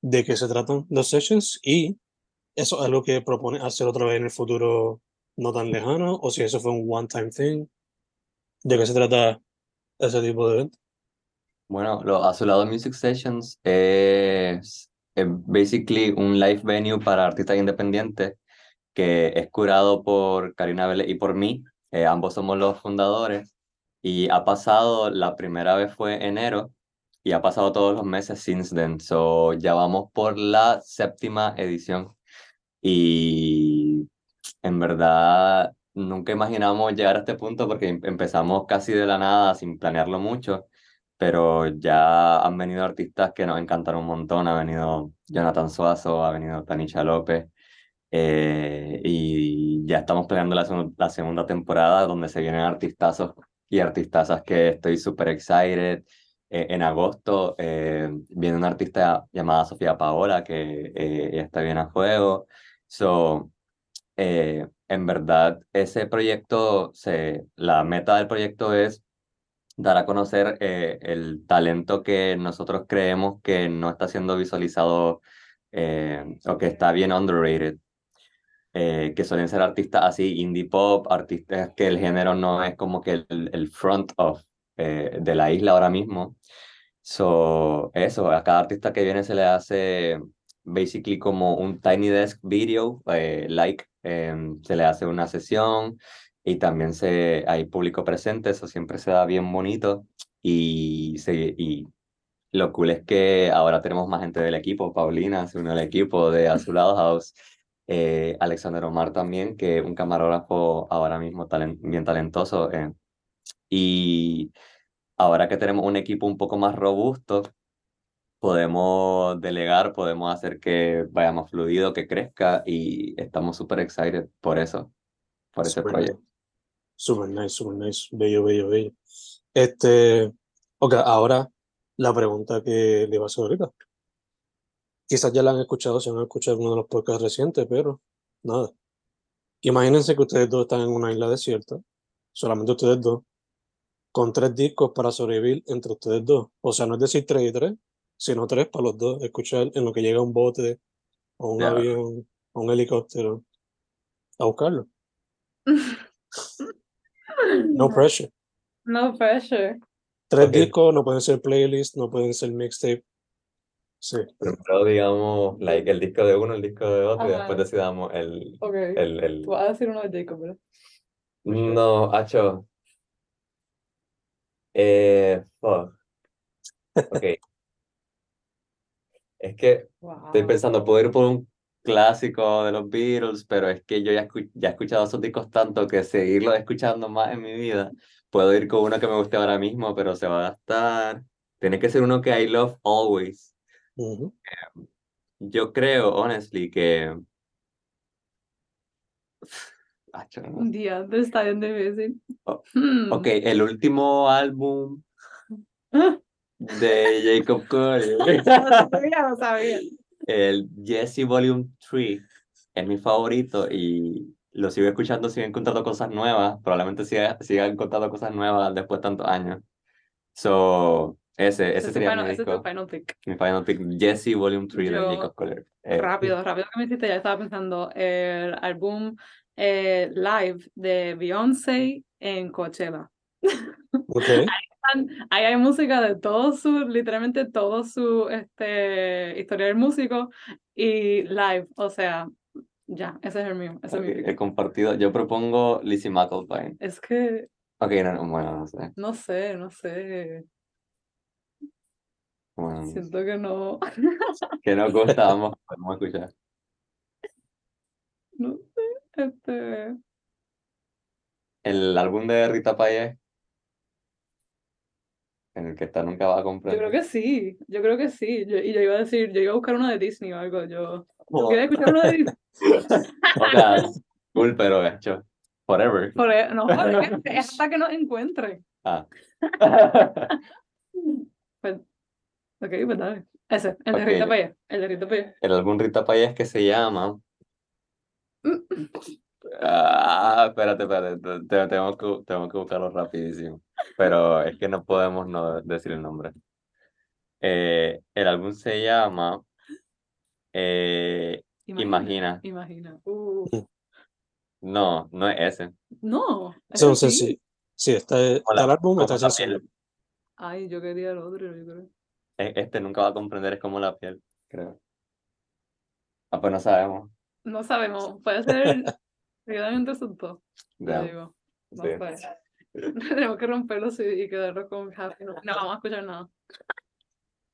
¿de 0.00 0.24
qué 0.24 0.36
se 0.36 0.46
tratan 0.46 0.86
los 0.90 1.08
sessions? 1.08 1.58
Y 1.64 1.96
¿Eso 2.54 2.80
es 2.80 2.86
algo 2.86 3.02
que 3.02 3.20
propone 3.22 3.60
hacer 3.60 3.86
otra 3.86 4.06
vez 4.06 4.16
en 4.16 4.24
el 4.24 4.30
futuro 4.30 5.00
no 5.36 5.52
tan 5.52 5.70
lejano? 5.70 6.18
¿O 6.22 6.30
si 6.30 6.42
eso 6.42 6.60
fue 6.60 6.72
un 6.72 6.86
one-time 6.88 7.30
thing? 7.30 7.66
¿De 8.62 8.78
qué 8.78 8.86
se 8.86 8.94
trata 8.94 9.40
ese 9.98 10.20
tipo 10.20 10.48
de 10.48 10.54
evento? 10.54 10.78
Bueno, 11.68 12.02
los 12.04 12.66
Music 12.66 12.92
Sessions 12.92 13.58
es, 13.64 14.90
es 15.14 15.26
basically 15.26 16.10
un 16.10 16.38
live 16.38 16.60
venue 16.62 16.98
para 16.98 17.26
artistas 17.26 17.56
independientes 17.56 18.34
que 18.94 19.32
es 19.34 19.50
curado 19.50 20.02
por 20.02 20.54
Karina 20.54 20.86
Vélez 20.86 21.08
y 21.08 21.14
por 21.14 21.34
mí. 21.34 21.64
Eh, 21.90 22.06
ambos 22.06 22.34
somos 22.34 22.58
los 22.58 22.80
fundadores. 22.80 23.54
Y 24.02 24.28
ha 24.30 24.44
pasado, 24.44 25.10
la 25.10 25.36
primera 25.36 25.74
vez 25.76 25.94
fue 25.94 26.26
enero, 26.26 26.72
y 27.24 27.32
ha 27.32 27.42
pasado 27.42 27.72
todos 27.72 27.94
los 27.94 28.04
meses 28.04 28.40
since 28.40 28.74
then. 28.74 28.98
So 29.00 29.52
ya 29.54 29.74
vamos 29.74 30.10
por 30.12 30.36
la 30.38 30.80
séptima 30.82 31.54
edición. 31.56 32.12
Y 32.82 34.08
en 34.62 34.80
verdad 34.80 35.72
nunca 35.94 36.32
imaginamos 36.32 36.94
llegar 36.94 37.16
a 37.16 37.18
este 37.20 37.34
punto 37.36 37.68
porque 37.68 37.88
em, 37.88 38.00
empezamos 38.04 38.66
casi 38.66 38.92
de 38.92 39.06
la 39.06 39.18
nada 39.18 39.54
sin 39.54 39.78
planearlo 39.78 40.18
mucho, 40.18 40.66
pero 41.16 41.68
ya 41.68 42.40
han 42.40 42.58
venido 42.58 42.84
artistas 42.84 43.32
que 43.34 43.46
nos 43.46 43.60
encantaron 43.60 44.02
un 44.02 44.06
montón, 44.08 44.48
ha 44.48 44.58
venido 44.58 45.12
Jonathan 45.26 45.70
Suazo, 45.70 46.24
ha 46.24 46.32
venido 46.32 46.64
Tanisha 46.64 47.04
López, 47.04 47.46
eh, 48.10 49.00
y 49.04 49.86
ya 49.86 50.00
estamos 50.00 50.26
planeando 50.26 50.54
la, 50.54 50.92
la, 50.98 51.10
segunda 51.10 51.46
temporada 51.46 52.06
donde 52.06 52.28
se 52.28 52.42
vienen 52.42 52.60
artistazos 52.60 53.32
y 53.70 53.80
artistazas 53.80 54.42
que 54.42 54.68
estoy 54.70 54.98
súper 54.98 55.28
excited. 55.28 56.04
Eh, 56.50 56.66
en 56.68 56.82
agosto 56.82 57.54
eh, 57.58 58.10
viene 58.28 58.58
una 58.58 58.68
artista 58.68 59.24
llamada 59.32 59.64
Sofía 59.64 59.96
Paola 59.96 60.44
que 60.44 60.92
ya 61.32 61.42
está 61.42 61.62
bien 61.62 61.78
a 61.78 61.86
juego. 61.86 62.46
So, 62.92 63.50
eh, 64.16 64.66
en 64.88 65.06
verdad, 65.06 65.60
ese 65.72 66.06
proyecto, 66.06 66.90
se, 66.94 67.46
la 67.56 67.84
meta 67.84 68.16
del 68.18 68.28
proyecto 68.28 68.74
es 68.74 69.02
dar 69.76 69.96
a 69.96 70.04
conocer 70.06 70.58
eh, 70.60 70.98
el 71.02 71.46
talento 71.46 72.02
que 72.02 72.36
nosotros 72.36 72.84
creemos 72.86 73.40
que 73.42 73.70
no 73.70 73.88
está 73.90 74.08
siendo 74.08 74.36
visualizado 74.36 75.22
eh, 75.72 76.22
o 76.46 76.58
que 76.58 76.66
está 76.66 76.92
bien 76.92 77.12
underrated. 77.12 77.78
que 78.72 79.24
suelen 79.24 79.48
ser 79.48 79.62
artistas 79.62 80.04
así, 80.04 80.40
indie 80.40 80.68
pop, 80.68 81.06
artistas 81.10 81.72
que 81.76 81.86
el 81.86 81.98
género 81.98 82.34
no 82.34 82.62
es 82.64 82.76
como 82.76 83.00
que 83.00 83.24
el, 83.28 83.50
el 83.52 83.70
front 83.70 84.12
of 84.16 84.42
de 84.76 85.34
la 85.34 85.52
isla 85.52 85.72
ahora 85.72 85.90
mismo. 85.90 86.36
So, 87.02 87.90
eso, 87.94 88.30
a 88.30 88.44
cada 88.44 88.60
artista 88.60 88.92
que 88.92 89.04
viene 89.04 89.24
se 89.24 89.34
le 89.34 89.44
hace 89.44 90.20
basically 90.64 91.18
como 91.18 91.56
un 91.56 91.80
Tiny 91.80 92.08
Desk 92.08 92.38
video, 92.42 93.02
eh, 93.06 93.46
like, 93.48 93.86
em, 94.02 94.62
se 94.62 94.76
le 94.76 94.84
hace 94.84 95.06
una 95.06 95.26
sesión 95.26 95.98
y 96.44 96.56
también 96.56 96.94
se, 96.94 97.44
hay 97.46 97.64
público 97.66 98.04
presente, 98.04 98.50
eso 98.50 98.66
siempre 98.66 98.98
se 98.98 99.10
da 99.10 99.24
bien 99.26 99.50
bonito 99.52 100.06
y, 100.42 101.16
se, 101.18 101.34
y 101.56 101.86
lo 102.52 102.72
cool 102.72 102.90
es 102.90 103.04
que 103.04 103.50
ahora 103.52 103.82
tenemos 103.82 104.08
más 104.08 104.20
gente 104.22 104.40
del 104.40 104.54
equipo, 104.54 104.92
Paulina 104.92 105.46
se 105.48 105.58
unió 105.58 105.72
al 105.72 105.80
equipo 105.80 106.30
de 106.30 106.48
Azulado 106.48 106.96
House, 106.96 107.34
eh, 107.86 108.36
Alexander 108.40 108.84
Omar 108.84 109.12
también, 109.12 109.56
que 109.56 109.78
es 109.78 109.84
un 109.84 109.94
camarógrafo 109.94 110.86
ahora 110.90 111.18
mismo 111.18 111.48
bien 111.80 112.04
talentoso. 112.04 112.70
Eh, 112.72 112.92
y 113.68 114.52
ahora 115.16 115.48
que 115.48 115.56
tenemos 115.56 115.86
un 115.86 115.96
equipo 115.96 116.26
un 116.26 116.36
poco 116.36 116.58
más 116.58 116.74
robusto, 116.74 117.42
podemos 118.42 119.40
delegar, 119.40 119.92
podemos 119.92 120.34
hacer 120.34 120.58
que 120.58 121.06
vaya 121.12 121.30
más 121.30 121.48
fluido, 121.48 121.92
que 121.92 122.08
crezca 122.08 122.64
y 122.66 123.14
estamos 123.16 123.56
súper 123.56 123.78
excited 123.78 124.28
por 124.40 124.58
eso, 124.58 124.92
por 125.54 125.64
ese 125.64 125.80
proyecto. 125.80 126.20
Super 126.96 127.28
nice, 127.28 127.50
super 127.50 127.76
nice, 127.76 128.08
bello, 128.10 128.42
bello, 128.42 128.68
bello. 128.68 128.90
Este, 129.54 130.32
ok, 130.80 130.94
ahora 131.04 131.48
la 131.98 132.12
pregunta 132.12 132.60
que 132.64 133.06
le 133.08 133.14
iba 133.14 133.24
a 133.24 133.26
hacer 133.26 133.44
ahorita. 133.44 133.70
Quizás 135.06 135.32
ya 135.32 135.44
la 135.44 135.52
han 135.52 135.60
escuchado, 135.60 136.00
si 136.00 136.10
han 136.10 136.20
escuchado 136.20 136.56
alguno 136.56 136.70
de 136.70 136.76
los 136.78 136.88
podcasts 136.88 137.22
recientes, 137.22 137.64
pero 137.70 138.00
nada. 138.42 138.72
Imagínense 139.60 140.16
que 140.16 140.22
ustedes 140.22 140.50
dos 140.50 140.62
están 140.62 140.80
en 140.80 140.88
una 140.88 141.12
isla 141.12 141.28
desierta, 141.28 141.80
solamente 142.32 142.72
ustedes 142.72 143.00
dos, 143.00 143.22
con 144.10 144.32
tres 144.32 144.52
discos 144.56 144.90
para 144.92 145.12
sobrevivir 145.12 145.62
entre 145.68 145.92
ustedes 145.92 146.24
dos. 146.24 146.48
O 146.60 146.72
sea, 146.72 146.86
no 146.86 146.94
es 146.94 147.00
decir 147.02 147.24
tres 147.24 147.42
y 147.48 147.52
tres, 147.52 147.74
sino 148.22 148.46
tres 148.46 148.68
para 148.68 148.84
los 148.84 148.96
dos, 148.96 149.20
escuchar 149.24 149.72
en 149.74 149.84
lo 149.84 149.92
que 149.92 150.00
llega 150.00 150.22
un 150.22 150.32
bote 150.32 150.78
o 151.38 151.54
un 151.54 151.62
avión 151.64 152.28
o 152.52 152.60
un 152.60 152.70
helicóptero 152.70 153.42
a 154.38 154.44
buscarlo. 154.44 154.86
no 157.74 157.88
pressure. 157.88 158.30
No 158.84 159.12
pressure. 159.18 159.80
Tres 160.28 160.46
Ok. 160.46 160.52
discos, 160.52 160.94
no 160.94 161.02
pueden 161.02 161.20
ser 161.20 161.42
playlist, 161.42 161.96
no 161.96 162.08
pueden 162.10 162.32
ser 162.32 162.52
mixtape. 162.52 163.04
Sí. 163.98 164.18
Primero 164.38 164.84
digamos 164.84 165.58
like, 165.58 165.90
el 165.90 165.98
disco 165.98 166.24
de 166.24 166.36
uno, 166.36 166.54
el 166.54 166.62
disco 166.62 166.88
de 166.88 167.04
otro, 167.04 167.26
y 167.28 167.32
Ajá. 167.32 167.38
después 167.38 167.58
decidamos 167.58 168.14
el, 168.14 168.56
Ok. 168.60 168.74
el, 168.74 169.24
el... 169.24 169.42
Tú 169.42 169.50
vas 169.50 169.62
a 169.64 169.72
decir 169.72 169.88
uno 169.88 170.00
de 170.00 170.20
Jacob, 170.20 170.40
¿verdad? 170.40 170.58
No, 171.42 172.14
Hacho. 172.14 172.68
Eh, 174.74 175.42
fuck. 175.60 175.92
Ok. 177.10 177.41
Es 179.42 179.56
que 179.56 179.72
estoy 179.72 179.88
Wow. 180.42 180.46
pensando, 180.46 180.84
puedo 180.84 181.04
ir 181.04 181.10
por 181.10 181.24
un 181.24 181.48
clásico 181.82 182.64
de 182.64 182.70
los 182.72 182.88
Beatles, 182.88 183.44
pero 183.44 183.68
es 183.68 183.82
que 183.82 184.00
yo 184.04 184.12
ya, 184.12 184.28
escu- 184.28 184.48
ya 184.54 184.68
he 184.68 184.70
escuchado 184.72 185.04
esos 185.04 185.20
discos 185.20 185.50
tanto 185.50 185.86
que 185.88 186.04
seguirlos 186.04 186.54
escuchando 186.56 187.08
más 187.08 187.32
en 187.32 187.42
mi 187.42 187.52
vida, 187.54 187.90
puedo 188.30 188.54
ir 188.54 188.68
con 188.68 188.84
uno 188.84 189.00
que 189.00 189.08
me 189.08 189.16
guste 189.16 189.36
ahora 189.36 189.58
mismo, 189.58 189.94
pero 189.96 190.14
se 190.14 190.28
va 190.28 190.46
a 190.46 190.50
gastar. 190.50 191.24
Tiene 191.58 191.80
que 191.80 191.90
ser 191.90 192.02
uno 192.02 192.20
que 192.20 192.40
I 192.40 192.46
love 192.46 192.76
always. 192.84 193.54
Ujú. 193.96 194.32
Yo 195.40 195.72
creo, 195.72 196.14
honestly, 196.14 196.70
que... 196.70 197.16
Un 200.52 200.70
día 200.70 201.06
te 201.08 201.18
está 201.20 201.42
bien 201.42 201.58
difícil. 201.60 202.20
Oh, 202.44 202.62
Hmm. 202.74 203.12
Ok, 203.12 203.26
el 203.26 203.60
último 203.62 204.28
álbum 204.30 205.02
Ah, 205.92 206.18
de 206.80 207.38
Jacob 207.38 207.66
Collier, 207.68 208.16
Lo 208.46 208.88
sabía, 208.90 209.28
lo 209.28 209.36
sabía. 209.36 209.78
el 210.26 210.68
Jesse 210.84 211.24
Volume 211.26 211.66
3, 211.90 212.20
es 212.74 212.86
mi 212.86 212.98
favorito 212.98 213.68
y 213.70 214.34
lo 214.52 214.70
sigo 214.70 214.86
escuchando, 214.88 215.28
sigo 215.28 215.46
encontrando 215.46 215.82
cosas 215.82 216.10
nuevas, 216.10 216.58
probablemente 216.62 217.04
siga, 217.04 217.38
siga 217.40 217.66
encontrando 217.66 218.08
cosas 218.10 218.34
nuevas 218.34 218.74
después 218.74 218.98
de 218.98 219.02
tantos 219.02 219.26
años. 219.26 219.60
So, 220.34 221.16
ese, 221.36 221.76
Ese 221.76 221.92
sería 221.92 222.10
final- 222.10 222.26
mi 222.26 222.32
ese 222.32 222.42
es 222.42 222.46
tu 222.46 222.52
disco, 222.52 222.68
final 222.68 222.86
pick. 222.86 223.16
mi 223.26 223.34
final 223.34 223.64
pick, 223.64 223.80
Jesse 223.98 224.34
Volume 224.36 224.66
3 224.68 224.90
de 224.90 224.96
Yo- 224.96 225.08
Jacob 225.16 225.34
Collier. 225.34 225.66
Eh, 225.82 225.98
Rápido, 225.98 226.42
rápido 226.44 226.66
que 226.72 226.78
me 226.78 226.84
hiciste, 226.84 227.08
ya 227.08 227.16
estaba 227.16 227.38
pensando 227.38 227.90
el 227.94 228.54
álbum 228.62 229.16
eh, 229.56 230.10
live 230.14 230.58
de 230.74 231.14
Beyoncé 231.14 232.04
en 232.20 232.50
Coachella. 232.50 233.10
Ok. 234.08 234.22
Ahí 234.28 234.46
hay 235.30 235.56
música 235.56 236.00
de 236.00 236.16
todo 236.16 236.52
su, 236.52 236.88
literalmente 236.88 237.44
todo 237.44 237.84
su 237.84 238.28
este, 238.28 239.38
historial 239.40 239.76
músico 239.76 240.30
y 240.74 241.22
live, 241.22 241.68
o 241.76 241.90
sea, 241.90 242.28
ya, 242.86 243.18
ese 243.22 243.40
es 243.42 243.46
el 243.48 243.54
mío, 243.54 243.78
ese 243.82 243.98
es 243.98 244.28
he 244.28 244.36
compartido, 244.36 244.94
yo 244.94 245.12
propongo 245.12 245.80
Lizzie 245.82 246.10
McAlpine. 246.10 246.76
Es 246.80 247.00
que, 247.00 247.48
Ok, 247.78 247.90
no, 248.04 248.12
no, 248.12 248.28
bueno, 248.28 248.58
no 248.58 248.66
sé. 248.66 248.92
no 248.96 249.14
sé, 249.14 249.56
no 249.56 249.70
sé, 249.70 250.44
Bueno, 252.54 252.86
siento 252.86 253.24
que 253.24 253.38
no, 253.38 253.80
que 254.62 254.76
no 254.76 254.90
gusta, 254.92 255.24
vamos, 255.26 255.54
vamos 255.68 255.90
a 255.90 256.04
escuchar. 256.04 256.32
no 258.38 258.56
sé, 258.56 258.82
este, 259.24 259.96
El 261.64 261.96
álbum 261.96 262.26
de 262.26 262.48
Rita 262.48 262.76
Payés, 262.76 263.12
en 263.12 263.18
el 265.72 265.76
que 265.78 265.84
está 265.84 266.02
nunca 266.02 266.26
va 266.28 266.34
a 266.36 266.38
yo 266.38 266.44
comprender. 266.44 266.78
creo 266.78 266.90
que 266.90 267.02
sí, 267.02 267.58
yo 267.66 267.82
creo 267.82 267.96
que 267.96 268.08
sí, 268.08 268.46
yo, 268.46 268.56
y 268.58 268.72
yo 268.72 268.80
iba 268.80 268.94
a 268.94 268.98
decir, 268.98 269.32
yo 269.32 269.40
iba 269.40 269.52
a 269.52 269.56
buscar 269.56 269.74
uno 269.74 269.88
de 269.88 269.98
Disney 269.98 270.32
o 270.32 270.38
algo, 270.38 270.64
yo, 270.64 271.06
Oh. 271.34 271.48
¿quieres 271.48 271.70
escuchar 271.70 271.94
uno 271.94 272.02
de 272.02 272.12
Disney? 272.12 272.34
O 273.40 273.50
sea, 273.50 273.76
cool, 274.34 274.54
pero 274.56 274.86
hecho, 274.86 275.22
forever. 275.66 276.12
Por 276.12 276.30
e- 276.30 276.52
no, 276.54 276.66
es 277.24 277.38
hasta 277.38 277.70
que 277.70 277.78
nos 277.78 277.90
encuentre. 277.90 278.62
Ah. 278.84 279.06
Pues, 281.62 281.76
ok, 282.60 282.70
pues 282.86 282.98
dale. 282.98 283.24
Ese, 283.48 283.76
el 283.84 283.94
de. 283.94 284.04
Rita 284.04 284.26
Payé, 284.26 284.54
el 284.68 284.80
de 284.80 284.88
Rita 284.88 285.08
Payé. 285.08 285.34
El 285.40 285.52
álbum 285.52 285.78
Rita 285.78 286.04
Payés 286.04 286.34
que 286.34 286.44
se 286.44 286.64
llama. 286.66 287.18
Ah, 289.60 290.46
espérate, 290.48 290.82
espérate, 290.84 291.16
te- 291.18 291.46
te- 291.46 291.68
tengo 291.68 291.96
que, 291.96 292.24
tengo 292.26 292.48
que 292.48 292.58
buscarlo 292.58 292.90
rapidísimo. 292.90 293.60
Pero 293.96 294.42
es 294.42 294.58
que 294.58 294.68
no 294.68 294.84
podemos 294.84 295.26
no 295.26 295.60
decir 295.62 295.92
el 295.92 296.02
nombre. 296.02 296.32
Eh, 297.40 298.00
el 298.14 298.28
álbum 298.28 298.52
se 298.52 298.82
llama 298.82 299.42
eh, 300.52 301.42
Imagina. 301.66 302.40
Imagina. 302.42 302.98
Uh, 303.04 303.48
No, 304.60 305.08
no 305.12 305.28
es 305.28 305.60
ese. 305.60 305.72
no, 306.00 306.54
Son 306.74 306.92
ese 306.92 307.10
sí. 307.10 307.40
Sí, 307.74 307.92
está, 307.92 308.20
el 308.20 308.42
álbum, 308.58 309.00
está 309.00 309.16
la 309.18 309.34
piel. 309.34 309.68
Ay, 310.36 310.68
yo 310.68 310.80
quería 310.80 311.10
el 311.12 311.18
otro, 311.18 311.46
yo 311.46 311.64
creo. 311.64 311.88
E- 312.38 312.52
Este 312.56 312.80
nunca 312.80 313.02
va 313.02 313.08
a 313.08 313.14
comprender, 313.14 313.54
es 313.54 313.60
como 313.60 313.80
la 313.80 313.96
piel, 313.96 314.22
creo. 314.48 314.80
Ah, 316.30 316.40
pues 316.40 316.52
no 316.52 316.60
sabemos. 316.60 317.10
No 317.44 317.64
sabemos, 317.64 318.20
puede 318.22 318.42
ser. 318.44 318.84
Quedan 319.46 319.74
entre 319.74 319.94
esos 319.94 320.16
dos, 320.16 320.38
Ya, 320.78 321.02
digo. 321.02 321.34
No 321.70 321.82
sí. 321.84 321.90
Tenemos 323.08 323.36
que 323.36 323.46
romperlos 323.46 324.00
y, 324.00 324.22
y 324.22 324.28
quedarnos 324.28 324.68
con 324.68 324.92
happy. 324.98 325.24
No, 325.24 325.34
no 325.42 325.54
vamos 325.54 325.72
a 325.72 325.76
escuchar 325.76 326.04
nada. 326.04 326.30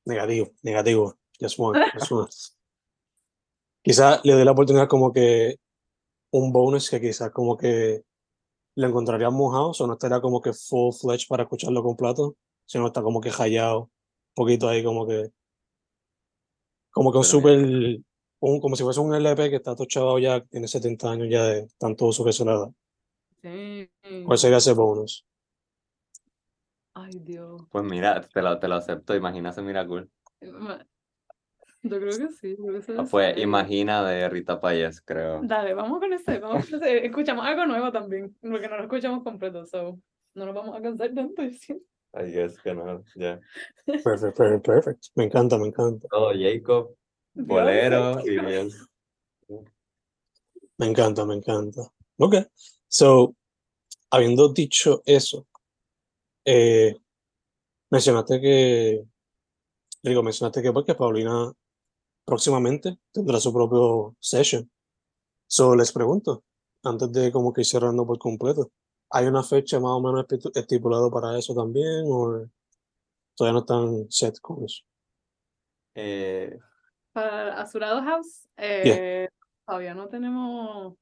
Negativo, 0.05 0.51
negativo. 0.63 1.17
Just 1.39 1.59
one, 1.59 1.79
just 1.93 2.11
one. 2.11 2.27
Quizá 3.81 4.19
le 4.23 4.35
dé 4.35 4.45
la 4.45 4.51
oportunidad 4.51 4.87
como 4.87 5.11
que 5.13 5.57
un 6.31 6.51
bonus 6.51 6.89
que 6.89 6.99
quizás 6.99 7.31
como 7.31 7.57
que 7.57 8.03
le 8.75 8.87
encontraría 8.87 9.29
mojado, 9.29 9.71
o 9.77 9.87
no 9.87 9.93
estaría 9.93 10.21
como 10.21 10.41
que 10.41 10.53
full 10.53 10.93
fledged 10.93 11.27
para 11.27 11.43
escucharlo 11.43 11.83
completo, 11.83 12.35
sino 12.65 12.87
está 12.87 13.01
como 13.01 13.19
que 13.19 13.31
hallado, 13.31 13.81
un 13.81 13.89
poquito 14.35 14.69
ahí 14.69 14.83
como 14.83 15.07
que 15.07 15.31
como 16.91 17.11
que 17.11 17.17
un 17.17 17.23
super, 17.23 17.57
un, 18.39 18.59
como 18.59 18.75
si 18.75 18.83
fuese 18.83 18.99
un 18.99 19.13
LP 19.13 19.49
que 19.49 19.57
está 19.57 19.75
tochado 19.75 20.17
ya, 20.19 20.41
tiene 20.45 20.67
70 20.67 21.11
años 21.11 21.27
ya 21.29 21.43
de 21.45 21.67
tanto 21.77 22.07
uso 22.07 22.25
que 22.25 22.33
se 22.33 22.45
le 22.45 22.51
da. 22.51 22.71
Sí. 23.41 23.89
¿Cuál 24.25 24.37
sería 24.37 24.57
ese 24.57 24.73
bonus? 24.73 25.25
Ay, 26.93 27.19
Dios. 27.21 27.61
Pues 27.71 27.83
mira, 27.85 28.19
te 28.21 28.41
lo, 28.41 28.59
te 28.59 28.67
lo 28.67 28.75
acepto, 28.75 29.15
imagina 29.15 29.51
ese 29.51 29.61
Miracle. 29.61 30.07
Yo 31.81 31.97
creo 31.97 32.17
que 32.17 32.29
sí. 32.29 32.57
creo 32.57 32.73
que 32.73 32.77
ese 32.79 32.95
Ah, 32.97 33.05
Pues. 33.09 33.37
Imagina 33.37 34.03
de 34.05 34.27
Rita 34.27 34.59
Payés, 34.59 35.01
creo. 35.01 35.39
Dale, 35.43 35.73
vamos 35.73 35.99
con 35.99 36.11
ese, 36.11 36.39
vamos 36.39 36.69
con 36.69 36.83
ese. 36.83 37.05
Escuchamos 37.05 37.45
algo 37.45 37.65
nuevo 37.65 37.91
también, 37.91 38.35
porque 38.41 38.67
no 38.67 38.77
lo 38.77 38.83
escuchamos 38.83 39.23
completo, 39.23 39.65
so 39.65 39.97
no 40.35 40.45
nos 40.45 40.53
vamos 40.55 40.75
a 40.77 40.81
cansar 40.81 41.13
tanto. 41.13 41.41
siento. 41.51 41.85
I 42.13 42.31
guess 42.31 42.59
que 42.59 42.73
no, 42.73 43.03
ya. 43.15 43.39
Perfect, 43.85 44.35
perfect, 44.35 44.65
perfect. 44.65 45.05
Me 45.15 45.25
encanta, 45.25 45.57
me 45.57 45.67
encanta. 45.67 46.07
Todo 46.09 46.31
Jacob, 46.33 46.95
Bolero 47.35 48.19
y 48.25 48.37
Beyoncé. 48.37 48.79
Me 50.77 50.87
encanta, 50.87 51.23
me 51.25 51.35
encanta. 51.35 51.81
Ok. 52.17 52.35
So, 52.89 53.35
habiendo 54.11 54.49
dicho 54.49 55.01
eso, 55.05 55.47
eh, 56.45 56.95
mencionaste 57.91 58.41
que, 58.41 59.05
digo, 60.03 60.23
mencionaste 60.23 60.61
que 60.61 60.73
porque 60.73 60.95
Paulina 60.95 61.53
próximamente 62.25 62.97
tendrá 63.11 63.39
su 63.39 63.53
propio 63.53 64.15
session. 64.19 64.69
So, 65.47 65.75
les 65.75 65.91
pregunto, 65.91 66.43
antes 66.83 67.11
de 67.11 67.31
como 67.31 67.53
que 67.53 67.61
ir 67.61 67.67
cerrando 67.67 68.05
por 68.05 68.17
completo, 68.17 68.71
¿hay 69.11 69.27
una 69.27 69.43
fecha 69.43 69.79
más 69.79 69.91
o 69.91 70.01
menos 70.01 70.25
estipu- 70.25 70.51
estipulada 70.55 71.09
para 71.09 71.37
eso 71.37 71.53
también 71.53 72.05
o 72.07 72.47
todavía 73.35 73.53
no 73.53 73.59
están 73.59 74.11
set 74.11 74.39
con 74.39 74.63
eso? 74.63 74.83
Eh, 75.95 76.57
Para 77.11 77.59
Azurado 77.61 78.01
House, 78.01 78.47
eh, 78.57 79.27
todavía 79.65 79.93
no 79.93 80.07
tenemos, 80.07 80.95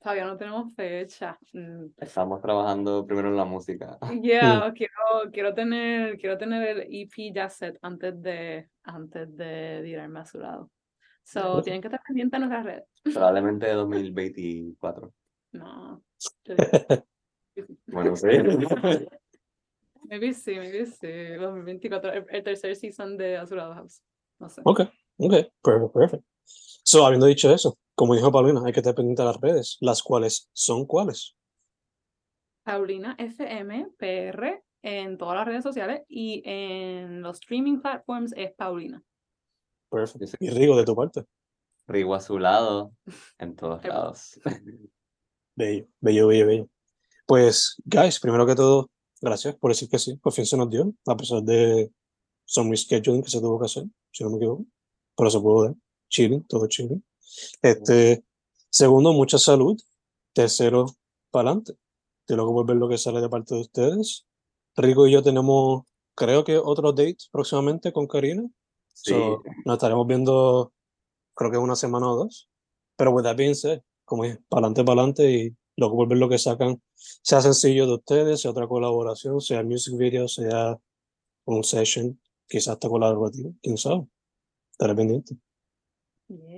todavía 0.00 0.24
no 0.24 0.36
tenemos 0.36 0.74
fecha. 0.74 1.38
Mm, 1.52 1.86
estamos 1.96 2.40
trabajando 2.40 3.06
primero 3.06 3.28
en 3.28 3.36
la 3.36 3.44
música. 3.44 3.98
Yeah, 4.22 4.72
quiero, 4.74 5.30
quiero 5.32 5.54
tener, 5.54 6.18
quiero 6.18 6.38
tener 6.38 6.62
el 6.78 6.86
EP 6.90 7.32
ya 7.34 7.48
set 7.48 7.78
antes 7.82 8.20
de, 8.22 8.68
antes 8.84 9.36
de 9.36 9.80
tirarme 9.84 10.20
a 10.20 10.22
Azurado. 10.22 10.70
So, 11.24 11.58
Ok. 11.58 11.64
tienen 11.64 11.82
que 11.82 11.88
estar 11.88 12.00
pendientes 12.06 12.40
de 12.40 12.46
nuestras 12.46 12.64
redes. 12.64 12.84
Probablemente 13.14 13.66
de 13.66 13.72
2024. 13.74 15.12
No. 15.52 16.02
Bueno, 17.88 18.14
sí. 18.14 18.26
Maybe 20.08 20.32
sí, 20.32 20.54
maybe 20.54 20.86
sí. 20.86 21.32
2024, 21.40 22.12
el, 22.12 22.26
el 22.28 22.42
tercer 22.44 22.76
season 22.76 23.16
de 23.16 23.36
Azurado 23.36 23.74
House. 23.74 24.00
No 24.38 24.48
sé. 24.48 24.60
Ok, 24.64 24.80
ok, 25.16 25.34
perfect, 25.60 25.92
perfect. 25.92 26.24
So, 26.44 27.04
habiendo 27.04 27.26
dicho 27.26 27.52
eso, 27.52 27.76
como 27.98 28.14
dijo 28.14 28.30
Paulina, 28.30 28.62
hay 28.64 28.72
que 28.72 28.78
estar 28.78 28.94
pendiente 28.94 29.22
de 29.22 29.26
las 29.26 29.40
redes, 29.40 29.76
las 29.80 30.04
cuales 30.04 30.48
son 30.52 30.86
cuáles. 30.86 31.34
Paulina 32.62 33.16
FM 33.18 33.88
PR 33.98 34.62
en 34.82 35.18
todas 35.18 35.34
las 35.36 35.46
redes 35.46 35.64
sociales 35.64 36.02
y 36.08 36.40
en 36.44 37.22
los 37.22 37.40
streaming 37.40 37.80
platforms 37.80 38.32
es 38.36 38.52
Paulina. 38.54 39.02
Perfect. 39.90 40.20
Yo 40.20 40.26
sé- 40.28 40.36
Y 40.40 40.50
Rigo, 40.50 40.76
de 40.76 40.84
tu 40.84 40.94
parte. 40.94 41.24
Rigo 41.88 42.14
a 42.14 42.20
su 42.20 42.38
lado, 42.38 42.92
en 43.38 43.56
todos 43.56 43.84
lados. 43.84 44.38
Bello, 45.56 45.86
bello, 46.00 46.28
bello, 46.28 46.46
bello. 46.46 46.68
Pues, 47.26 47.82
guys, 47.84 48.20
primero 48.20 48.46
que 48.46 48.54
todo, 48.54 48.90
gracias 49.20 49.56
por 49.56 49.72
decir 49.72 49.88
que 49.88 49.98
sí. 49.98 50.16
Por 50.18 50.32
fin 50.32 50.46
se 50.46 50.56
nos 50.56 50.70
dio, 50.70 50.92
a 51.04 51.16
pesar 51.16 51.42
de 51.42 51.90
some 52.44 52.70
rescheduling 52.70 53.24
que 53.24 53.30
se 53.30 53.40
tuvo 53.40 53.58
que 53.58 53.66
hacer, 53.66 53.82
si 54.12 54.22
no 54.22 54.30
me 54.30 54.36
equivoco. 54.36 54.66
Pero 55.16 55.30
se 55.30 55.40
pudo 55.40 55.64
dar. 55.64 55.74
Chilling, 56.08 56.44
todo 56.46 56.68
chilling. 56.68 57.04
Este, 57.62 58.24
segundo, 58.70 59.12
mucha 59.12 59.38
salud. 59.38 59.80
Tercero, 60.32 60.86
para 61.30 61.50
adelante. 61.50 61.74
De 62.26 62.36
luego 62.36 62.52
volver 62.52 62.76
lo 62.76 62.88
que 62.88 62.98
sale 62.98 63.20
de 63.20 63.28
parte 63.28 63.54
de 63.54 63.62
ustedes. 63.62 64.26
Rico 64.76 65.06
y 65.06 65.12
yo 65.12 65.22
tenemos, 65.22 65.84
creo 66.14 66.44
que 66.44 66.56
otro 66.58 66.92
date 66.92 67.16
próximamente 67.32 67.92
con 67.92 68.06
Karina. 68.06 68.44
Sí, 68.92 69.12
So, 69.12 69.42
nos 69.64 69.74
estaremos 69.74 70.06
viendo, 70.06 70.72
creo 71.34 71.50
que 71.50 71.58
una 71.58 71.76
semana 71.76 72.10
o 72.10 72.16
dos. 72.16 72.48
Pero 72.96 73.14
being 73.36 73.54
said, 73.54 73.80
como 74.04 74.24
es, 74.24 74.38
para 74.48 74.66
adelante, 74.66 74.84
para 74.84 75.00
adelante 75.00 75.30
y 75.30 75.56
luego 75.76 75.94
volver 75.94 76.18
lo 76.18 76.28
que 76.28 76.38
sacan, 76.38 76.82
sea 76.94 77.40
sencillo 77.40 77.86
de 77.86 77.94
ustedes, 77.94 78.40
sea 78.40 78.50
otra 78.50 78.66
colaboración, 78.66 79.40
sea 79.40 79.62
music 79.62 79.96
video, 79.96 80.26
sea 80.26 80.76
un 81.44 81.62
session, 81.62 82.20
quizás 82.48 82.74
hasta 82.74 82.88
colaborativo, 82.88 83.54
quién 83.62 83.76
sabe. 83.76 84.06
Estaré 84.72 84.94
pendiente. 84.94 85.36
Yes. 86.28 86.57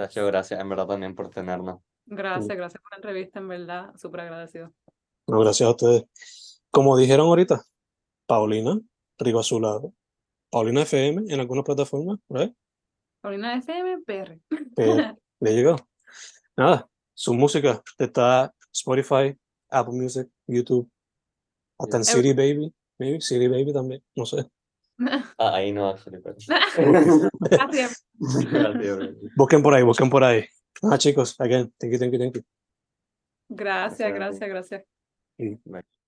Sacho, 0.00 0.24
gracias 0.24 0.58
en 0.58 0.66
verdad 0.66 0.86
también 0.86 1.14
por 1.14 1.28
tenernos. 1.28 1.82
Gracias, 2.06 2.56
gracias 2.56 2.82
por 2.82 2.92
la 2.92 2.96
entrevista, 2.96 3.38
en 3.38 3.48
verdad. 3.48 3.94
Súper 3.98 4.20
agradecido. 4.20 4.72
No, 5.26 5.40
gracias 5.40 5.66
a 5.66 5.70
ustedes. 5.72 6.62
Como 6.70 6.96
dijeron 6.96 7.26
ahorita, 7.26 7.62
Paulina, 8.26 8.80
Rigo 9.18 9.40
a 9.40 9.42
su 9.42 9.60
lado. 9.60 9.92
Paulina 10.48 10.80
FM 10.80 11.30
en 11.30 11.38
algunas 11.38 11.66
plataformas, 11.66 12.18
¿right? 12.30 12.50
Paulina 13.20 13.58
FM, 13.58 14.02
PR. 14.06 14.40
Pero 14.74 15.18
le 15.38 15.54
llegó. 15.54 15.76
Nada, 16.56 16.88
su 17.12 17.34
música 17.34 17.82
está 17.98 18.54
Spotify, 18.72 19.38
Apple 19.68 20.00
Music, 20.00 20.30
YouTube, 20.46 20.90
hasta 21.78 21.98
en. 21.98 22.04
City 22.06 22.32
Baby, 22.32 22.74
maybe 22.98 23.20
City 23.20 23.48
Baby 23.48 23.74
también, 23.74 24.02
no 24.16 24.24
sé. 24.24 24.50
Ah, 25.38 25.56
ahí 25.56 25.72
no, 25.72 25.88
actually, 25.88 26.20
pero. 26.20 26.36
Gracias. 27.40 28.06
Busquen 29.36 29.62
por 29.62 29.74
ahí, 29.74 29.82
busquen 29.82 30.10
por 30.10 30.24
ahí. 30.24 30.44
Ah, 30.82 30.98
chicos, 30.98 31.40
again, 31.40 31.72
thank 31.78 31.92
you, 31.92 31.98
thank 31.98 32.12
you, 32.12 32.18
thank 32.18 32.34
you. 32.34 32.42
Gracias, 33.48 34.12
Gracias 34.12 34.48
gracias, 34.48 34.84
gracias. 35.38 35.99